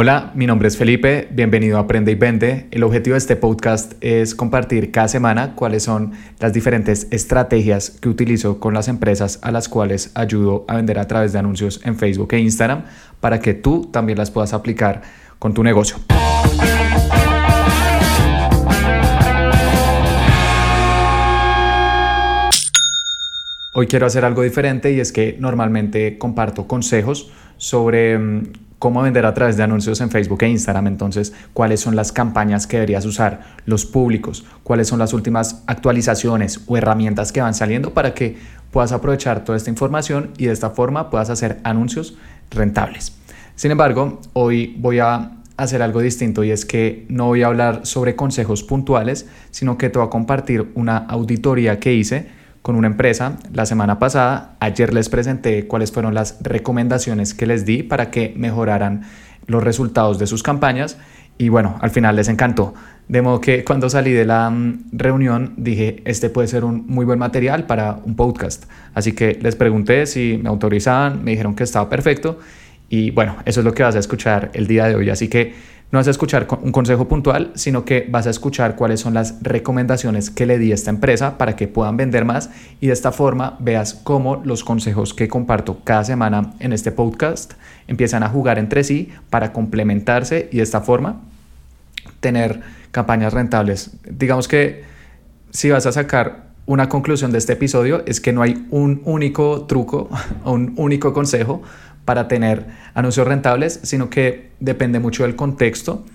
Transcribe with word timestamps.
Hola, 0.00 0.30
mi 0.36 0.46
nombre 0.46 0.68
es 0.68 0.76
Felipe, 0.76 1.26
bienvenido 1.32 1.76
a 1.76 1.80
Aprende 1.80 2.12
y 2.12 2.14
Vende. 2.14 2.68
El 2.70 2.84
objetivo 2.84 3.14
de 3.14 3.18
este 3.18 3.34
podcast 3.34 3.94
es 4.00 4.36
compartir 4.36 4.92
cada 4.92 5.08
semana 5.08 5.56
cuáles 5.56 5.82
son 5.82 6.12
las 6.38 6.52
diferentes 6.52 7.08
estrategias 7.10 7.90
que 7.90 8.08
utilizo 8.08 8.60
con 8.60 8.74
las 8.74 8.86
empresas 8.86 9.40
a 9.42 9.50
las 9.50 9.68
cuales 9.68 10.12
ayudo 10.14 10.64
a 10.68 10.76
vender 10.76 11.00
a 11.00 11.08
través 11.08 11.32
de 11.32 11.40
anuncios 11.40 11.80
en 11.84 11.96
Facebook 11.96 12.28
e 12.30 12.38
Instagram 12.38 12.84
para 13.18 13.40
que 13.40 13.54
tú 13.54 13.90
también 13.90 14.18
las 14.18 14.30
puedas 14.30 14.52
aplicar 14.52 15.02
con 15.40 15.52
tu 15.52 15.64
negocio. 15.64 15.96
Hoy 23.72 23.88
quiero 23.88 24.06
hacer 24.06 24.24
algo 24.24 24.42
diferente 24.42 24.92
y 24.92 25.00
es 25.00 25.10
que 25.10 25.36
normalmente 25.40 26.18
comparto 26.18 26.68
consejos 26.68 27.32
sobre 27.56 28.16
mm, 28.16 28.42
cómo 28.78 29.02
vender 29.02 29.26
a 29.26 29.34
través 29.34 29.56
de 29.56 29.62
anuncios 29.62 30.00
en 30.00 30.10
Facebook 30.10 30.42
e 30.42 30.48
Instagram. 30.48 30.86
Entonces, 30.86 31.32
cuáles 31.52 31.80
son 31.80 31.96
las 31.96 32.12
campañas 32.12 32.66
que 32.66 32.76
deberías 32.76 33.04
usar, 33.04 33.40
los 33.66 33.86
públicos, 33.86 34.44
cuáles 34.62 34.88
son 34.88 34.98
las 34.98 35.12
últimas 35.12 35.62
actualizaciones 35.66 36.60
o 36.66 36.76
herramientas 36.76 37.32
que 37.32 37.40
van 37.40 37.54
saliendo 37.54 37.92
para 37.92 38.14
que 38.14 38.36
puedas 38.70 38.92
aprovechar 38.92 39.44
toda 39.44 39.56
esta 39.56 39.70
información 39.70 40.30
y 40.38 40.46
de 40.46 40.52
esta 40.52 40.70
forma 40.70 41.10
puedas 41.10 41.30
hacer 41.30 41.58
anuncios 41.64 42.16
rentables. 42.50 43.14
Sin 43.56 43.70
embargo, 43.70 44.20
hoy 44.34 44.76
voy 44.78 45.00
a 45.00 45.32
hacer 45.56 45.82
algo 45.82 46.00
distinto 46.00 46.44
y 46.44 46.52
es 46.52 46.64
que 46.64 47.04
no 47.08 47.26
voy 47.26 47.42
a 47.42 47.48
hablar 47.48 47.80
sobre 47.84 48.14
consejos 48.14 48.62
puntuales, 48.62 49.26
sino 49.50 49.76
que 49.76 49.90
te 49.90 49.98
voy 49.98 50.06
a 50.06 50.10
compartir 50.10 50.70
una 50.74 50.98
auditoría 50.98 51.80
que 51.80 51.94
hice 51.94 52.37
con 52.62 52.76
una 52.76 52.86
empresa 52.86 53.38
la 53.52 53.66
semana 53.66 53.98
pasada. 53.98 54.56
Ayer 54.60 54.92
les 54.94 55.08
presenté 55.08 55.66
cuáles 55.66 55.92
fueron 55.92 56.14
las 56.14 56.38
recomendaciones 56.42 57.34
que 57.34 57.46
les 57.46 57.64
di 57.64 57.82
para 57.82 58.10
que 58.10 58.32
mejoraran 58.36 59.02
los 59.46 59.62
resultados 59.62 60.18
de 60.18 60.26
sus 60.26 60.42
campañas 60.42 60.98
y 61.38 61.48
bueno, 61.48 61.76
al 61.80 61.90
final 61.90 62.16
les 62.16 62.28
encantó. 62.28 62.74
De 63.06 63.22
modo 63.22 63.40
que 63.40 63.64
cuando 63.64 63.88
salí 63.88 64.12
de 64.12 64.26
la 64.26 64.50
mm, 64.50 64.90
reunión 64.92 65.54
dije, 65.56 66.02
este 66.04 66.28
puede 66.28 66.48
ser 66.48 66.64
un 66.64 66.84
muy 66.88 67.06
buen 67.06 67.18
material 67.18 67.64
para 67.64 68.00
un 68.04 68.16
podcast. 68.16 68.64
Así 68.92 69.12
que 69.12 69.38
les 69.40 69.56
pregunté 69.56 70.06
si 70.06 70.38
me 70.42 70.48
autorizaban, 70.48 71.24
me 71.24 71.30
dijeron 71.30 71.54
que 71.54 71.64
estaba 71.64 71.88
perfecto 71.88 72.38
y 72.90 73.10
bueno, 73.12 73.36
eso 73.44 73.60
es 73.60 73.64
lo 73.64 73.72
que 73.72 73.82
vas 73.82 73.94
a 73.96 73.98
escuchar 73.98 74.50
el 74.52 74.66
día 74.66 74.86
de 74.86 74.96
hoy. 74.96 75.10
Así 75.10 75.28
que 75.28 75.54
no 75.90 75.98
vas 75.98 76.06
a 76.06 76.10
escuchar 76.10 76.46
un 76.62 76.72
consejo 76.72 77.08
puntual, 77.08 77.52
sino 77.54 77.84
que 77.84 78.06
vas 78.10 78.26
a 78.26 78.30
escuchar 78.30 78.76
cuáles 78.76 79.00
son 79.00 79.14
las 79.14 79.42
recomendaciones 79.42 80.30
que 80.30 80.44
le 80.44 80.58
di 80.58 80.70
a 80.70 80.74
esta 80.74 80.90
empresa 80.90 81.38
para 81.38 81.56
que 81.56 81.66
puedan 81.66 81.96
vender 81.96 82.26
más 82.26 82.50
y 82.80 82.88
de 82.88 82.92
esta 82.92 83.10
forma 83.10 83.56
veas 83.58 83.94
cómo 83.94 84.42
los 84.44 84.64
consejos 84.64 85.14
que 85.14 85.28
comparto 85.28 85.80
cada 85.84 86.04
semana 86.04 86.52
en 86.60 86.74
este 86.74 86.92
podcast 86.92 87.54
empiezan 87.86 88.22
a 88.22 88.28
jugar 88.28 88.58
entre 88.58 88.84
sí 88.84 89.10
para 89.30 89.52
complementarse 89.52 90.50
y 90.52 90.58
de 90.58 90.62
esta 90.62 90.82
forma 90.82 91.22
tener 92.20 92.60
campañas 92.90 93.32
rentables. 93.32 93.92
Digamos 94.10 94.46
que 94.46 94.84
si 95.50 95.70
vas 95.70 95.86
a 95.86 95.92
sacar 95.92 96.48
una 96.66 96.90
conclusión 96.90 97.32
de 97.32 97.38
este 97.38 97.54
episodio 97.54 98.02
es 98.04 98.20
que 98.20 98.34
no 98.34 98.42
hay 98.42 98.66
un 98.70 99.00
único 99.06 99.62
truco 99.62 100.10
o 100.44 100.52
un 100.52 100.74
único 100.76 101.14
consejo 101.14 101.62
para 102.08 102.26
tener 102.26 102.64
anuncios 102.94 103.28
rentables, 103.28 103.80
sino 103.82 104.08
que 104.08 104.48
depende 104.60 104.98
mucho 104.98 105.24
del 105.24 105.36
contexto, 105.36 106.06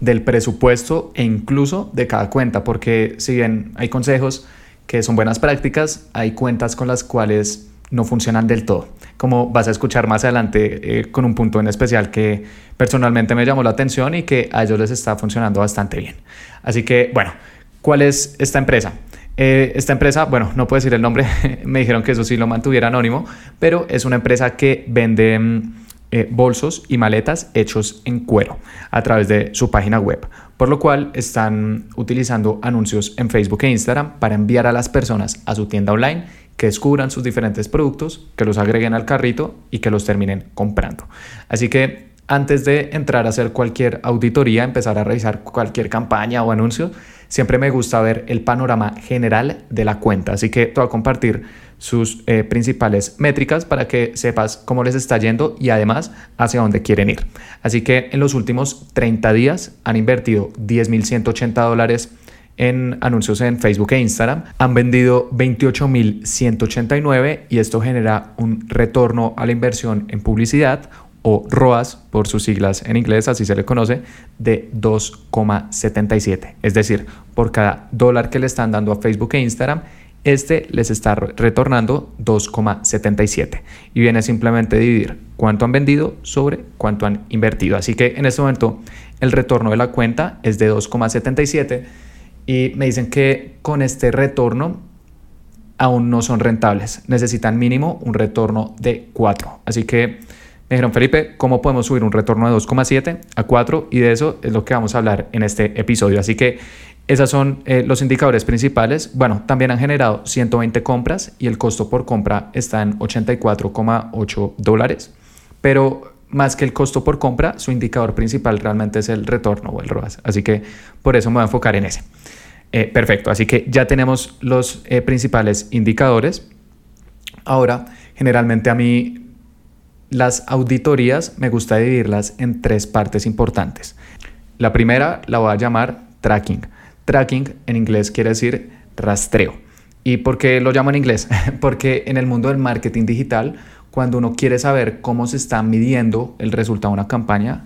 del 0.00 0.22
presupuesto 0.22 1.12
e 1.14 1.22
incluso 1.22 1.90
de 1.92 2.06
cada 2.06 2.30
cuenta, 2.30 2.64
porque 2.64 3.16
si 3.18 3.34
bien 3.34 3.72
hay 3.74 3.90
consejos 3.90 4.46
que 4.86 5.02
son 5.02 5.16
buenas 5.16 5.38
prácticas, 5.38 6.08
hay 6.14 6.30
cuentas 6.30 6.76
con 6.76 6.88
las 6.88 7.04
cuales 7.04 7.68
no 7.90 8.04
funcionan 8.04 8.46
del 8.46 8.64
todo, 8.64 8.88
como 9.18 9.50
vas 9.50 9.68
a 9.68 9.70
escuchar 9.70 10.06
más 10.06 10.24
adelante 10.24 11.00
eh, 11.00 11.10
con 11.10 11.26
un 11.26 11.34
punto 11.34 11.60
en 11.60 11.68
especial 11.68 12.10
que 12.10 12.46
personalmente 12.78 13.34
me 13.34 13.44
llamó 13.44 13.62
la 13.62 13.68
atención 13.68 14.14
y 14.14 14.22
que 14.22 14.48
a 14.50 14.62
ellos 14.62 14.78
les 14.78 14.92
está 14.92 15.16
funcionando 15.16 15.60
bastante 15.60 15.98
bien. 15.98 16.14
Así 16.62 16.84
que, 16.84 17.10
bueno, 17.12 17.34
¿cuál 17.82 18.00
es 18.00 18.34
esta 18.38 18.58
empresa? 18.58 18.94
Eh, 19.36 19.72
esta 19.74 19.92
empresa, 19.92 20.26
bueno, 20.26 20.52
no 20.54 20.66
puedo 20.68 20.78
decir 20.78 20.94
el 20.94 21.02
nombre, 21.02 21.26
me 21.64 21.80
dijeron 21.80 22.02
que 22.02 22.12
eso 22.12 22.24
sí 22.24 22.36
lo 22.36 22.46
mantuviera 22.46 22.88
anónimo, 22.88 23.24
pero 23.58 23.86
es 23.88 24.04
una 24.04 24.16
empresa 24.16 24.56
que 24.56 24.84
vende 24.88 25.38
mm, 25.38 25.74
eh, 26.12 26.28
bolsos 26.30 26.84
y 26.88 26.98
maletas 26.98 27.50
hechos 27.54 28.02
en 28.04 28.20
cuero 28.20 28.58
a 28.92 29.02
través 29.02 29.26
de 29.26 29.50
su 29.52 29.70
página 29.70 29.98
web, 29.98 30.26
por 30.56 30.68
lo 30.68 30.78
cual 30.78 31.10
están 31.14 31.86
utilizando 31.96 32.60
anuncios 32.62 33.14
en 33.16 33.30
Facebook 33.30 33.64
e 33.64 33.70
Instagram 33.70 34.20
para 34.20 34.36
enviar 34.36 34.68
a 34.68 34.72
las 34.72 34.88
personas 34.88 35.42
a 35.46 35.56
su 35.56 35.66
tienda 35.66 35.92
online 35.92 36.26
que 36.56 36.66
descubran 36.66 37.10
sus 37.10 37.24
diferentes 37.24 37.68
productos, 37.68 38.28
que 38.36 38.44
los 38.44 38.58
agreguen 38.58 38.94
al 38.94 39.06
carrito 39.06 39.56
y 39.72 39.80
que 39.80 39.90
los 39.90 40.04
terminen 40.04 40.44
comprando. 40.54 41.08
Así 41.48 41.68
que 41.68 42.13
antes 42.26 42.64
de 42.64 42.90
entrar 42.92 43.26
a 43.26 43.30
hacer 43.30 43.52
cualquier 43.52 44.00
auditoría, 44.02 44.64
empezar 44.64 44.98
a 44.98 45.04
revisar 45.04 45.42
cualquier 45.42 45.88
campaña 45.88 46.42
o 46.42 46.52
anuncio, 46.52 46.90
siempre 47.28 47.58
me 47.58 47.70
gusta 47.70 48.00
ver 48.00 48.24
el 48.28 48.42
panorama 48.42 48.94
general 49.02 49.64
de 49.70 49.84
la 49.84 50.00
cuenta. 50.00 50.32
Así 50.32 50.50
que 50.50 50.66
te 50.66 50.80
voy 50.80 50.86
a 50.86 50.90
compartir 50.90 51.42
sus 51.78 52.22
eh, 52.26 52.44
principales 52.44 53.16
métricas 53.18 53.64
para 53.64 53.88
que 53.88 54.12
sepas 54.14 54.56
cómo 54.56 54.84
les 54.84 54.94
está 54.94 55.18
yendo 55.18 55.56
y 55.58 55.70
además 55.70 56.12
hacia 56.38 56.60
dónde 56.60 56.82
quieren 56.82 57.10
ir. 57.10 57.26
Así 57.62 57.82
que 57.82 58.08
en 58.12 58.20
los 58.20 58.34
últimos 58.34 58.88
30 58.94 59.32
días 59.32 59.76
han 59.84 59.96
invertido 59.96 60.50
10.180 60.52 61.52
dólares 61.52 62.10
en 62.56 62.98
anuncios 63.00 63.40
en 63.40 63.58
Facebook 63.58 63.92
e 63.92 64.00
Instagram. 64.00 64.44
Han 64.58 64.74
vendido 64.74 65.28
28.189 65.32 67.40
y 67.48 67.58
esto 67.58 67.80
genera 67.80 68.34
un 68.36 68.68
retorno 68.68 69.34
a 69.36 69.46
la 69.46 69.52
inversión 69.52 70.04
en 70.08 70.20
publicidad 70.20 70.90
o 71.26 71.42
ROAS 71.48 71.96
por 72.10 72.28
sus 72.28 72.44
siglas 72.44 72.82
en 72.84 72.98
inglés, 72.98 73.28
así 73.28 73.46
se 73.46 73.56
le 73.56 73.64
conoce, 73.64 74.02
de 74.38 74.70
2,77. 74.74 76.54
Es 76.62 76.74
decir, 76.74 77.06
por 77.34 77.50
cada 77.50 77.88
dólar 77.92 78.28
que 78.28 78.38
le 78.38 78.44
están 78.46 78.70
dando 78.70 78.92
a 78.92 78.96
Facebook 78.96 79.30
e 79.32 79.40
Instagram, 79.40 79.80
este 80.24 80.66
les 80.70 80.90
está 80.90 81.14
retornando 81.14 82.12
2,77 82.22 83.62
y 83.94 84.00
viene 84.00 84.20
simplemente 84.20 84.78
dividir 84.78 85.18
cuánto 85.36 85.64
han 85.64 85.72
vendido 85.72 86.16
sobre 86.20 86.60
cuánto 86.76 87.06
han 87.06 87.24
invertido. 87.30 87.78
Así 87.78 87.94
que 87.94 88.14
en 88.16 88.26
este 88.26 88.42
momento 88.42 88.80
el 89.20 89.32
retorno 89.32 89.70
de 89.70 89.78
la 89.78 89.88
cuenta 89.88 90.40
es 90.42 90.58
de 90.58 90.70
2,77 90.70 91.84
y 92.46 92.72
me 92.76 92.84
dicen 92.84 93.08
que 93.08 93.56
con 93.62 93.80
este 93.80 94.10
retorno 94.10 94.80
aún 95.78 96.10
no 96.10 96.20
son 96.20 96.40
rentables. 96.40 97.02
Necesitan 97.08 97.58
mínimo 97.58 97.98
un 98.02 98.12
retorno 98.12 98.74
de 98.78 99.08
4. 99.14 99.60
Así 99.64 99.84
que 99.84 100.20
me 100.68 100.76
dijeron, 100.76 100.92
Felipe, 100.92 101.36
¿cómo 101.36 101.60
podemos 101.60 101.86
subir 101.86 102.02
un 102.04 102.12
retorno 102.12 102.48
de 102.48 102.56
2,7 102.56 103.20
a 103.36 103.42
4? 103.44 103.88
Y 103.90 103.98
de 103.98 104.12
eso 104.12 104.38
es 104.42 104.52
lo 104.52 104.64
que 104.64 104.74
vamos 104.74 104.94
a 104.94 104.98
hablar 104.98 105.28
en 105.32 105.42
este 105.42 105.78
episodio. 105.78 106.18
Así 106.18 106.36
que 106.36 106.58
esos 107.06 107.28
son 107.28 107.62
eh, 107.66 107.84
los 107.86 108.00
indicadores 108.00 108.46
principales. 108.46 109.10
Bueno, 109.12 109.42
también 109.46 109.70
han 109.70 109.78
generado 109.78 110.22
120 110.24 110.82
compras 110.82 111.34
y 111.38 111.48
el 111.48 111.58
costo 111.58 111.90
por 111.90 112.06
compra 112.06 112.50
está 112.54 112.80
en 112.80 112.98
84,8 112.98 114.54
dólares. 114.56 115.12
Pero 115.60 116.14
más 116.28 116.56
que 116.56 116.64
el 116.64 116.72
costo 116.72 117.04
por 117.04 117.18
compra, 117.18 117.58
su 117.58 117.70
indicador 117.70 118.14
principal 118.14 118.58
realmente 118.58 119.00
es 119.00 119.10
el 119.10 119.26
retorno 119.26 119.70
o 119.70 119.82
el 119.82 119.88
ROAS. 119.88 120.18
Así 120.24 120.42
que 120.42 120.62
por 121.02 121.14
eso 121.14 121.30
me 121.30 121.34
voy 121.34 121.42
a 121.42 121.44
enfocar 121.44 121.76
en 121.76 121.84
ese. 121.84 122.02
Eh, 122.72 122.86
perfecto, 122.86 123.30
así 123.30 123.46
que 123.46 123.66
ya 123.68 123.86
tenemos 123.86 124.36
los 124.40 124.82
eh, 124.86 125.00
principales 125.00 125.68
indicadores. 125.70 126.48
Ahora, 127.44 127.84
generalmente 128.14 128.70
a 128.70 128.74
mí 128.74 129.23
las 130.14 130.44
auditorías 130.46 131.34
me 131.38 131.48
gusta 131.48 131.76
dividirlas 131.76 132.34
en 132.38 132.62
tres 132.62 132.86
partes 132.86 133.26
importantes. 133.26 133.96
La 134.58 134.72
primera 134.72 135.22
la 135.26 135.38
voy 135.38 135.50
a 135.52 135.56
llamar 135.56 136.04
tracking. 136.20 136.60
Tracking 137.04 137.52
en 137.66 137.74
inglés 137.74 138.12
quiere 138.12 138.30
decir 138.30 138.70
rastreo. 138.96 139.54
¿Y 140.04 140.18
por 140.18 140.38
qué 140.38 140.60
lo 140.60 140.70
llamo 140.70 140.90
en 140.90 140.96
inglés? 140.96 141.26
Porque 141.60 142.04
en 142.06 142.16
el 142.16 142.26
mundo 142.26 142.48
del 142.48 142.58
marketing 142.58 143.06
digital, 143.06 143.56
cuando 143.90 144.18
uno 144.18 144.34
quiere 144.36 144.60
saber 144.60 145.00
cómo 145.00 145.26
se 145.26 145.36
está 145.36 145.64
midiendo 145.64 146.36
el 146.38 146.52
resultado 146.52 146.94
de 146.94 147.00
una 147.00 147.08
campaña, 147.08 147.64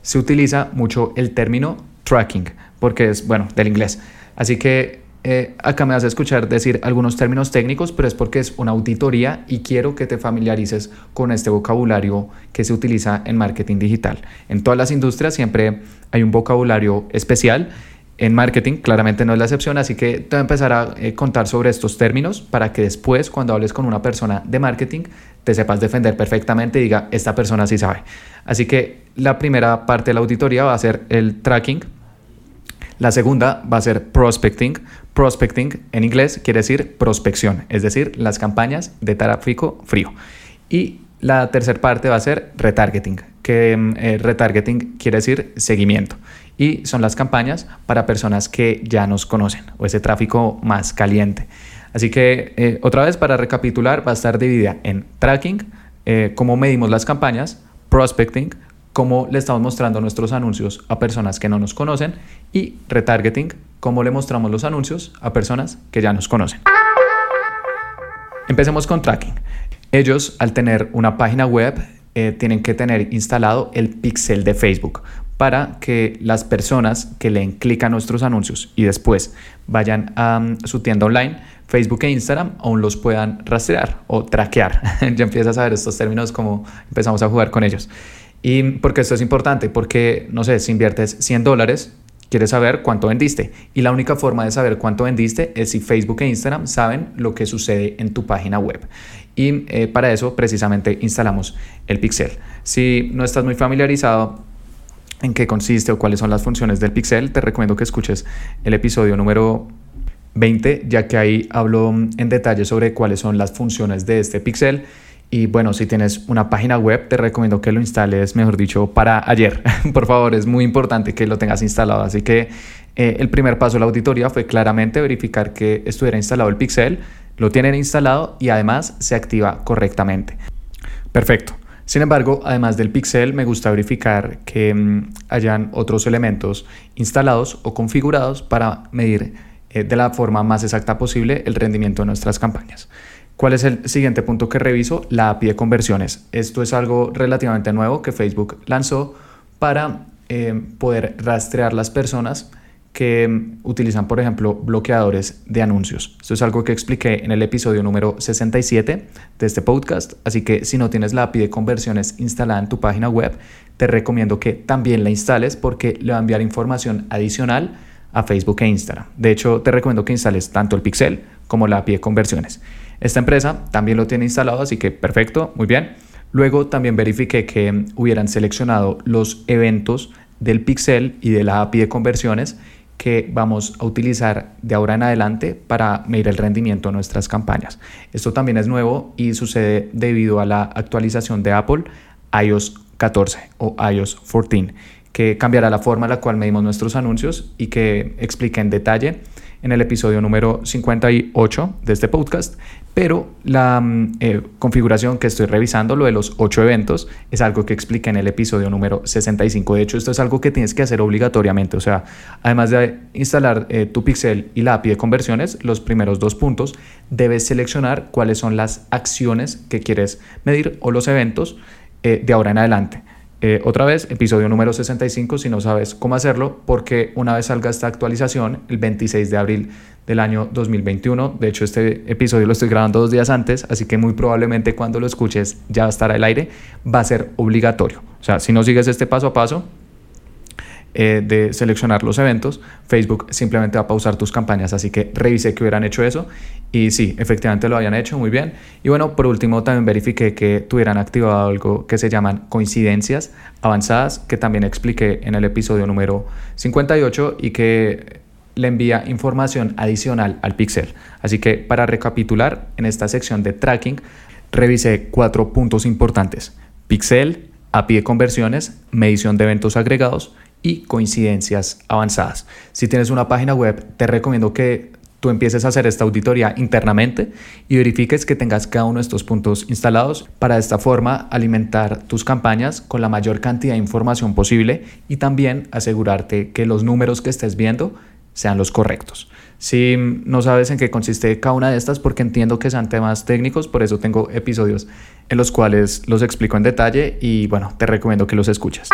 se 0.00 0.18
utiliza 0.18 0.70
mucho 0.72 1.12
el 1.14 1.32
término 1.32 1.76
tracking, 2.04 2.44
porque 2.80 3.10
es, 3.10 3.26
bueno, 3.26 3.48
del 3.54 3.68
inglés. 3.68 4.00
Así 4.34 4.56
que 4.56 5.02
eh, 5.24 5.56
acá 5.62 5.84
me 5.84 5.94
vas 5.94 6.04
a 6.04 6.06
escuchar 6.06 6.48
decir 6.48 6.80
algunos 6.82 7.16
términos 7.16 7.50
técnicos, 7.50 7.92
pero 7.92 8.06
es 8.06 8.14
porque 8.14 8.38
es 8.38 8.54
una 8.56 8.70
auditoría 8.70 9.44
y 9.48 9.60
quiero 9.60 9.94
que 9.94 10.06
te 10.06 10.16
familiarices 10.16 10.90
con 11.12 11.32
este 11.32 11.50
vocabulario 11.50 12.28
que 12.52 12.64
se 12.64 12.72
utiliza 12.72 13.22
en 13.24 13.36
marketing 13.36 13.78
digital. 13.78 14.18
En 14.48 14.62
todas 14.62 14.78
las 14.78 14.90
industrias 14.90 15.34
siempre 15.34 15.80
hay 16.12 16.22
un 16.22 16.30
vocabulario 16.30 17.06
especial. 17.10 17.70
En 18.16 18.34
marketing 18.34 18.78
claramente 18.78 19.24
no 19.24 19.32
es 19.32 19.38
la 19.38 19.44
excepción, 19.44 19.78
así 19.78 19.94
que 19.94 20.18
te 20.18 20.36
voy 20.36 20.38
a 20.38 20.40
empezar 20.40 20.72
a 20.72 20.94
eh, 20.96 21.14
contar 21.14 21.46
sobre 21.46 21.70
estos 21.70 21.98
términos 21.98 22.40
para 22.40 22.72
que 22.72 22.82
después 22.82 23.30
cuando 23.30 23.54
hables 23.54 23.72
con 23.72 23.86
una 23.86 24.02
persona 24.02 24.42
de 24.44 24.58
marketing 24.58 25.02
te 25.44 25.54
sepas 25.54 25.80
defender 25.80 26.16
perfectamente 26.16 26.80
y 26.80 26.82
diga, 26.84 27.08
esta 27.12 27.34
persona 27.34 27.66
sí 27.66 27.78
sabe. 27.78 28.02
Así 28.44 28.66
que 28.66 29.02
la 29.14 29.38
primera 29.38 29.86
parte 29.86 30.10
de 30.10 30.14
la 30.14 30.20
auditoría 30.20 30.64
va 30.64 30.74
a 30.74 30.78
ser 30.78 31.02
el 31.10 31.42
tracking, 31.42 31.80
la 32.98 33.12
segunda 33.12 33.62
va 33.72 33.76
a 33.76 33.80
ser 33.80 34.08
prospecting. 34.08 34.74
Prospecting 35.18 35.80
en 35.90 36.04
inglés 36.04 36.40
quiere 36.44 36.60
decir 36.60 36.96
prospección, 36.96 37.64
es 37.70 37.82
decir, 37.82 38.12
las 38.16 38.38
campañas 38.38 38.92
de 39.00 39.16
tráfico 39.16 39.82
frío. 39.84 40.12
Y 40.70 41.00
la 41.18 41.50
tercera 41.50 41.80
parte 41.80 42.08
va 42.08 42.14
a 42.14 42.20
ser 42.20 42.52
retargeting, 42.56 43.20
que 43.42 43.76
mm, 43.76 43.94
eh, 43.96 44.18
retargeting 44.18 44.96
quiere 44.96 45.18
decir 45.18 45.52
seguimiento. 45.56 46.14
Y 46.56 46.86
son 46.86 47.02
las 47.02 47.16
campañas 47.16 47.66
para 47.86 48.06
personas 48.06 48.48
que 48.48 48.80
ya 48.84 49.08
nos 49.08 49.26
conocen 49.26 49.64
o 49.76 49.86
ese 49.86 49.98
tráfico 49.98 50.60
más 50.62 50.92
caliente. 50.92 51.48
Así 51.92 52.10
que 52.10 52.54
eh, 52.56 52.78
otra 52.82 53.04
vez 53.04 53.16
para 53.16 53.36
recapitular 53.36 54.06
va 54.06 54.12
a 54.12 54.14
estar 54.14 54.38
dividida 54.38 54.76
en 54.84 55.04
tracking, 55.18 55.66
eh, 56.06 56.30
cómo 56.36 56.56
medimos 56.56 56.90
las 56.90 57.04
campañas, 57.04 57.60
prospecting, 57.88 58.50
cómo 58.98 59.28
le 59.30 59.38
estamos 59.38 59.62
mostrando 59.62 60.00
nuestros 60.00 60.32
anuncios 60.32 60.84
a 60.88 60.98
personas 60.98 61.38
que 61.38 61.48
no 61.48 61.60
nos 61.60 61.72
conocen 61.72 62.16
y 62.52 62.74
retargeting, 62.88 63.54
cómo 63.78 64.02
le 64.02 64.10
mostramos 64.10 64.50
los 64.50 64.64
anuncios 64.64 65.12
a 65.20 65.32
personas 65.32 65.78
que 65.92 66.00
ya 66.00 66.12
nos 66.12 66.26
conocen. 66.26 66.62
Empecemos 68.48 68.88
con 68.88 69.00
tracking. 69.00 69.34
Ellos 69.92 70.34
al 70.40 70.52
tener 70.52 70.88
una 70.94 71.16
página 71.16 71.46
web 71.46 71.80
eh, 72.16 72.34
tienen 72.36 72.60
que 72.60 72.74
tener 72.74 73.14
instalado 73.14 73.70
el 73.72 73.90
pixel 73.90 74.42
de 74.42 74.54
Facebook 74.54 75.02
para 75.36 75.78
que 75.80 76.18
las 76.20 76.42
personas 76.42 77.14
que 77.20 77.30
le 77.30 77.56
clic 77.58 77.84
a 77.84 77.88
nuestros 77.88 78.24
anuncios 78.24 78.72
y 78.74 78.82
después 78.82 79.32
vayan 79.68 80.12
a 80.16 80.40
mm, 80.40 80.58
su 80.64 80.80
tienda 80.80 81.06
online, 81.06 81.38
Facebook 81.68 82.00
e 82.02 82.10
Instagram, 82.10 82.54
aún 82.58 82.80
los 82.80 82.96
puedan 82.96 83.46
rastrear 83.46 83.98
o 84.08 84.24
traquear. 84.24 84.82
ya 85.14 85.22
empiezas 85.22 85.56
a 85.56 85.62
ver 85.62 85.72
estos 85.72 85.96
términos 85.96 86.32
como 86.32 86.64
empezamos 86.88 87.22
a 87.22 87.28
jugar 87.28 87.52
con 87.52 87.62
ellos. 87.62 87.88
Y 88.42 88.62
porque 88.62 89.00
esto 89.00 89.14
es 89.14 89.20
importante, 89.20 89.68
porque, 89.68 90.28
no 90.30 90.44
sé, 90.44 90.58
si 90.60 90.72
inviertes 90.72 91.16
100 91.20 91.44
dólares, 91.44 91.92
quieres 92.28 92.50
saber 92.50 92.82
cuánto 92.82 93.08
vendiste. 93.08 93.52
Y 93.74 93.82
la 93.82 93.92
única 93.92 94.16
forma 94.16 94.44
de 94.44 94.50
saber 94.50 94.78
cuánto 94.78 95.04
vendiste 95.04 95.52
es 95.56 95.70
si 95.70 95.80
Facebook 95.80 96.22
e 96.22 96.28
Instagram 96.28 96.66
saben 96.66 97.10
lo 97.16 97.34
que 97.34 97.46
sucede 97.46 97.96
en 97.98 98.12
tu 98.12 98.26
página 98.26 98.58
web. 98.58 98.86
Y 99.34 99.64
eh, 99.68 99.88
para 99.88 100.12
eso 100.12 100.36
precisamente 100.36 100.98
instalamos 101.00 101.56
el 101.86 102.00
pixel. 102.00 102.32
Si 102.62 103.10
no 103.12 103.24
estás 103.24 103.44
muy 103.44 103.54
familiarizado 103.54 104.44
en 105.22 105.34
qué 105.34 105.46
consiste 105.46 105.92
o 105.92 105.98
cuáles 105.98 106.20
son 106.20 106.30
las 106.30 106.42
funciones 106.42 106.80
del 106.80 106.92
pixel, 106.92 107.32
te 107.32 107.40
recomiendo 107.40 107.76
que 107.76 107.84
escuches 107.84 108.24
el 108.64 108.74
episodio 108.74 109.16
número 109.16 109.68
20, 110.34 110.84
ya 110.88 111.08
que 111.08 111.16
ahí 111.16 111.48
hablo 111.50 111.90
en 111.90 112.28
detalle 112.28 112.64
sobre 112.64 112.94
cuáles 112.94 113.20
son 113.20 113.38
las 113.38 113.52
funciones 113.52 114.06
de 114.06 114.20
este 114.20 114.40
pixel 114.40 114.84
y 115.30 115.46
bueno, 115.46 115.74
si 115.74 115.86
tienes 115.86 116.26
una 116.28 116.48
página 116.48 116.78
web, 116.78 117.08
te 117.08 117.16
recomiendo 117.18 117.60
que 117.60 117.70
lo 117.70 117.80
instales, 117.80 118.34
mejor 118.34 118.56
dicho, 118.56 118.88
para 118.88 119.22
ayer. 119.30 119.62
Por 119.92 120.06
favor, 120.06 120.34
es 120.34 120.46
muy 120.46 120.64
importante 120.64 121.14
que 121.14 121.26
lo 121.26 121.36
tengas 121.36 121.60
instalado. 121.60 122.02
Así 122.02 122.22
que 122.22 122.48
eh, 122.96 123.16
el 123.18 123.28
primer 123.28 123.58
paso 123.58 123.74
de 123.74 123.80
la 123.80 123.86
auditoría 123.86 124.30
fue 124.30 124.46
claramente 124.46 125.00
verificar 125.02 125.52
que 125.52 125.82
estuviera 125.84 126.16
instalado 126.16 126.48
el 126.48 126.56
pixel, 126.56 127.00
lo 127.36 127.50
tienen 127.50 127.74
instalado 127.74 128.36
y 128.40 128.48
además 128.48 128.96
se 129.00 129.14
activa 129.14 129.64
correctamente. 129.64 130.38
Perfecto. 131.12 131.54
Sin 131.84 132.02
embargo, 132.02 132.40
además 132.44 132.76
del 132.76 132.90
pixel, 132.90 133.34
me 133.34 133.44
gusta 133.44 133.70
verificar 133.70 134.38
que 134.44 134.74
mm, 134.74 135.12
hayan 135.28 135.70
otros 135.72 136.06
elementos 136.06 136.66
instalados 136.96 137.60
o 137.62 137.74
configurados 137.74 138.42
para 138.42 138.84
medir 138.92 139.34
eh, 139.70 139.84
de 139.84 139.96
la 139.96 140.10
forma 140.10 140.42
más 140.42 140.64
exacta 140.64 140.96
posible 140.96 141.42
el 141.46 141.54
rendimiento 141.54 142.02
de 142.02 142.06
nuestras 142.06 142.38
campañas. 142.38 142.88
¿Cuál 143.38 143.52
es 143.52 143.62
el 143.62 143.88
siguiente 143.88 144.22
punto 144.22 144.48
que 144.48 144.58
reviso? 144.58 145.06
La 145.10 145.30
API 145.30 145.46
de 145.46 145.54
conversiones. 145.54 146.26
Esto 146.32 146.60
es 146.60 146.72
algo 146.72 147.12
relativamente 147.14 147.72
nuevo 147.72 148.02
que 148.02 148.10
Facebook 148.10 148.58
lanzó 148.66 149.14
para 149.60 150.06
eh, 150.28 150.60
poder 150.78 151.14
rastrear 151.18 151.72
las 151.72 151.88
personas 151.88 152.50
que 152.92 153.28
mm, 153.28 153.60
utilizan, 153.62 154.08
por 154.08 154.18
ejemplo, 154.18 154.54
bloqueadores 154.54 155.44
de 155.46 155.62
anuncios. 155.62 156.16
Esto 156.20 156.34
es 156.34 156.42
algo 156.42 156.64
que 156.64 156.72
expliqué 156.72 157.22
en 157.24 157.30
el 157.30 157.40
episodio 157.40 157.84
número 157.84 158.16
67 158.18 159.06
de 159.38 159.46
este 159.46 159.62
podcast, 159.62 160.14
así 160.24 160.42
que 160.42 160.64
si 160.64 160.76
no 160.76 160.90
tienes 160.90 161.14
la 161.14 161.22
API 161.22 161.38
de 161.38 161.48
conversiones 161.48 162.16
instalada 162.18 162.58
en 162.58 162.68
tu 162.68 162.80
página 162.80 163.08
web, 163.08 163.38
te 163.76 163.86
recomiendo 163.86 164.40
que 164.40 164.52
también 164.52 165.04
la 165.04 165.10
instales 165.10 165.54
porque 165.54 165.96
le 166.00 166.10
va 166.10 166.18
a 166.18 166.22
enviar 166.22 166.42
información 166.42 167.06
adicional 167.08 167.78
a 168.12 168.24
Facebook 168.24 168.62
e 168.62 168.66
Instagram. 168.66 169.06
De 169.16 169.30
hecho, 169.30 169.60
te 169.60 169.70
recomiendo 169.70 170.04
que 170.04 170.12
instales 170.12 170.50
tanto 170.50 170.74
el 170.74 170.82
pixel 170.82 171.20
como 171.46 171.68
la 171.68 171.78
API 171.78 171.92
de 171.92 172.00
conversiones. 172.00 172.60
Esta 173.00 173.20
empresa 173.20 173.64
también 173.70 173.96
lo 173.96 174.06
tiene 174.06 174.24
instalado, 174.24 174.60
así 174.60 174.76
que 174.76 174.90
perfecto, 174.90 175.52
muy 175.54 175.66
bien. 175.66 175.96
Luego 176.32 176.66
también 176.66 176.96
verifiqué 176.96 177.46
que 177.46 177.86
hubieran 177.96 178.28
seleccionado 178.28 178.98
los 179.04 179.44
eventos 179.46 180.10
del 180.40 180.60
pixel 180.60 181.16
y 181.20 181.30
de 181.30 181.44
la 181.44 181.62
API 181.62 181.80
de 181.80 181.88
conversiones 181.88 182.58
que 182.98 183.30
vamos 183.32 183.74
a 183.78 183.84
utilizar 183.84 184.56
de 184.60 184.74
ahora 184.74 184.94
en 184.94 185.04
adelante 185.04 185.54
para 185.54 186.02
medir 186.08 186.28
el 186.28 186.36
rendimiento 186.36 186.88
de 186.88 186.94
nuestras 186.94 187.28
campañas. 187.28 187.78
Esto 188.12 188.32
también 188.32 188.58
es 188.58 188.66
nuevo 188.66 189.14
y 189.16 189.34
sucede 189.34 189.88
debido 189.92 190.40
a 190.40 190.46
la 190.46 190.64
actualización 190.64 191.42
de 191.44 191.52
Apple 191.52 191.84
iOS 192.32 192.74
14 192.96 193.38
o 193.58 193.76
iOS 193.90 194.16
14, 194.16 194.74
que 195.12 195.38
cambiará 195.38 195.70
la 195.70 195.78
forma 195.78 196.06
en 196.06 196.10
la 196.10 196.20
cual 196.20 196.36
medimos 196.36 196.64
nuestros 196.64 196.96
anuncios 196.96 197.52
y 197.56 197.68
que 197.68 198.16
expliqué 198.18 198.60
en 198.60 198.70
detalle 198.70 199.20
en 199.62 199.72
el 199.72 199.80
episodio 199.80 200.20
número 200.20 200.60
58 200.64 201.74
de 201.84 201.92
este 201.92 202.08
podcast, 202.08 202.58
pero 202.94 203.28
la 203.44 203.80
mm, 203.80 204.12
eh, 204.20 204.42
configuración 204.58 205.18
que 205.18 205.26
estoy 205.28 205.46
revisando, 205.46 205.94
lo 205.94 206.04
de 206.04 206.12
los 206.12 206.34
8 206.38 206.62
eventos, 206.62 207.08
es 207.30 207.40
algo 207.40 207.64
que 207.64 207.72
expliqué 207.72 208.10
en 208.10 208.16
el 208.16 208.26
episodio 208.26 208.70
número 208.70 209.02
65. 209.04 209.74
De 209.76 209.82
hecho, 209.82 209.98
esto 209.98 210.10
es 210.10 210.20
algo 210.20 210.40
que 210.40 210.50
tienes 210.50 210.74
que 210.74 210.82
hacer 210.82 211.00
obligatoriamente. 211.00 211.76
O 211.76 211.80
sea, 211.80 212.04
además 212.42 212.70
de 212.70 212.98
instalar 213.14 213.66
eh, 213.68 213.86
tu 213.86 214.04
pixel 214.04 214.50
y 214.54 214.62
la 214.62 214.74
API 214.74 214.90
de 214.90 214.96
conversiones, 214.96 215.62
los 215.64 215.80
primeros 215.80 216.18
dos 216.18 216.34
puntos, 216.34 216.74
debes 217.10 217.46
seleccionar 217.46 218.10
cuáles 218.10 218.38
son 218.38 218.56
las 218.56 218.86
acciones 218.90 219.64
que 219.68 219.80
quieres 219.80 220.20
medir 220.44 220.78
o 220.80 220.90
los 220.90 221.06
eventos 221.08 221.56
eh, 222.02 222.22
de 222.24 222.32
ahora 222.32 222.50
en 222.50 222.58
adelante. 222.58 223.02
Eh, 223.40 223.60
otra 223.64 223.84
vez, 223.84 224.08
episodio 224.10 224.48
número 224.48 224.72
65, 224.72 225.38
si 225.38 225.48
no 225.48 225.60
sabes 225.60 225.94
cómo 225.94 226.16
hacerlo, 226.16 226.60
porque 226.66 227.12
una 227.14 227.36
vez 227.36 227.46
salga 227.46 227.70
esta 227.70 227.86
actualización, 227.86 228.62
el 228.68 228.78
26 228.78 229.30
de 229.30 229.36
abril 229.36 229.70
del 230.08 230.18
año 230.18 230.48
2021, 230.52 231.36
de 231.38 231.48
hecho 231.48 231.64
este 231.64 232.02
episodio 232.10 232.46
lo 232.46 232.52
estoy 232.52 232.68
grabando 232.68 232.98
dos 232.98 233.12
días 233.12 233.30
antes, 233.30 233.64
así 233.68 233.86
que 233.86 233.96
muy 233.96 234.14
probablemente 234.14 234.74
cuando 234.74 234.98
lo 234.98 235.06
escuches 235.06 235.58
ya 235.68 235.86
estará 235.86 236.14
al 236.14 236.24
aire, 236.24 236.48
va 236.84 236.98
a 236.98 237.04
ser 237.04 237.30
obligatorio. 237.36 238.02
O 238.20 238.24
sea, 238.24 238.40
si 238.40 238.52
no 238.52 238.64
sigues 238.64 238.88
este 238.88 239.06
paso 239.06 239.28
a 239.28 239.32
paso, 239.32 239.64
eh, 240.94 241.22
de 241.24 241.52
seleccionar 241.52 242.02
los 242.02 242.18
eventos, 242.18 242.60
Facebook 242.86 243.26
simplemente 243.30 243.78
va 243.78 243.82
a 243.82 243.86
pausar 243.86 244.16
tus 244.16 244.32
campañas. 244.32 244.72
Así 244.72 244.90
que 244.90 245.10
revisé 245.14 245.54
que 245.54 245.62
hubieran 245.62 245.84
hecho 245.84 246.02
eso 246.02 246.26
y 246.72 246.90
sí, 246.90 247.14
efectivamente 247.18 247.68
lo 247.68 247.76
habían 247.76 247.94
hecho 247.94 248.18
muy 248.18 248.30
bien. 248.30 248.54
Y 248.82 248.88
bueno, 248.88 249.14
por 249.14 249.26
último 249.26 249.62
también 249.62 249.84
verifiqué 249.84 250.34
que 250.34 250.60
tuvieran 250.60 250.98
activado 250.98 251.48
algo 251.48 251.86
que 251.86 251.98
se 251.98 252.08
llaman 252.08 252.46
coincidencias 252.48 253.32
avanzadas, 253.62 254.18
que 254.18 254.36
también 254.36 254.64
expliqué 254.64 255.20
en 255.22 255.34
el 255.34 255.44
episodio 255.44 255.86
número 255.86 256.26
58 256.56 257.36
y 257.40 257.50
que 257.50 258.20
le 258.54 258.68
envía 258.68 259.04
información 259.06 259.74
adicional 259.76 260.38
al 260.42 260.56
pixel. 260.56 260.94
Así 261.22 261.38
que 261.38 261.54
para 261.54 261.86
recapitular, 261.86 262.68
en 262.76 262.86
esta 262.86 263.06
sección 263.08 263.42
de 263.42 263.52
tracking, 263.52 264.00
revisé 264.50 265.08
cuatro 265.10 265.52
puntos 265.52 265.86
importantes. 265.86 266.56
Pixel, 266.88 267.47
API 267.72 267.96
de 267.96 268.04
conversiones, 268.04 268.78
medición 268.90 269.36
de 269.36 269.44
eventos 269.44 269.76
agregados 269.76 270.34
y 270.62 270.82
coincidencias 270.82 271.80
avanzadas. 271.88 272.46
Si 272.72 272.88
tienes 272.88 273.10
una 273.10 273.28
página 273.28 273.54
web, 273.54 273.84
te 273.96 274.06
recomiendo 274.06 274.52
que 274.52 274.92
tú 275.20 275.30
empieces 275.30 275.64
a 275.64 275.68
hacer 275.68 275.86
esta 275.86 276.04
auditoría 276.04 276.54
internamente 276.56 277.32
y 277.68 277.76
verifiques 277.76 278.24
que 278.24 278.36
tengas 278.36 278.66
cada 278.66 278.84
uno 278.84 278.98
de 278.98 279.02
estos 279.02 279.24
puntos 279.24 279.66
instalados 279.68 280.28
para 280.38 280.54
de 280.54 280.60
esta 280.60 280.78
forma 280.78 281.28
alimentar 281.30 282.02
tus 282.04 282.24
campañas 282.24 282.80
con 282.80 283.00
la 283.00 283.08
mayor 283.08 283.40
cantidad 283.40 283.74
de 283.74 283.78
información 283.78 284.34
posible 284.34 284.84
y 285.08 285.16
también 285.16 285.68
asegurarte 285.72 286.50
que 286.52 286.66
los 286.66 286.84
números 286.84 287.20
que 287.20 287.30
estés 287.30 287.56
viendo 287.56 287.94
sean 288.32 288.56
los 288.56 288.70
correctos. 288.70 289.28
Si 289.58 289.96
no 289.98 290.42
sabes 290.42 290.70
en 290.70 290.78
qué 290.78 290.92
consiste 290.92 291.40
cada 291.40 291.54
una 291.54 291.70
de 291.72 291.76
estas, 291.76 291.98
porque 291.98 292.22
entiendo 292.22 292.60
que 292.60 292.70
sean 292.70 292.88
temas 292.88 293.24
técnicos, 293.24 293.66
por 293.66 293.82
eso 293.82 293.98
tengo 293.98 294.30
episodios 294.30 294.86
en 295.28 295.38
los 295.38 295.52
cuales 295.52 296.02
los 296.06 296.22
explico 296.22 296.56
en 296.56 296.62
detalle 296.62 297.18
y 297.20 297.46
bueno, 297.46 297.72
te 297.76 297.86
recomiendo 297.86 298.26
que 298.26 298.36
los 298.36 298.48
escuches. 298.48 298.88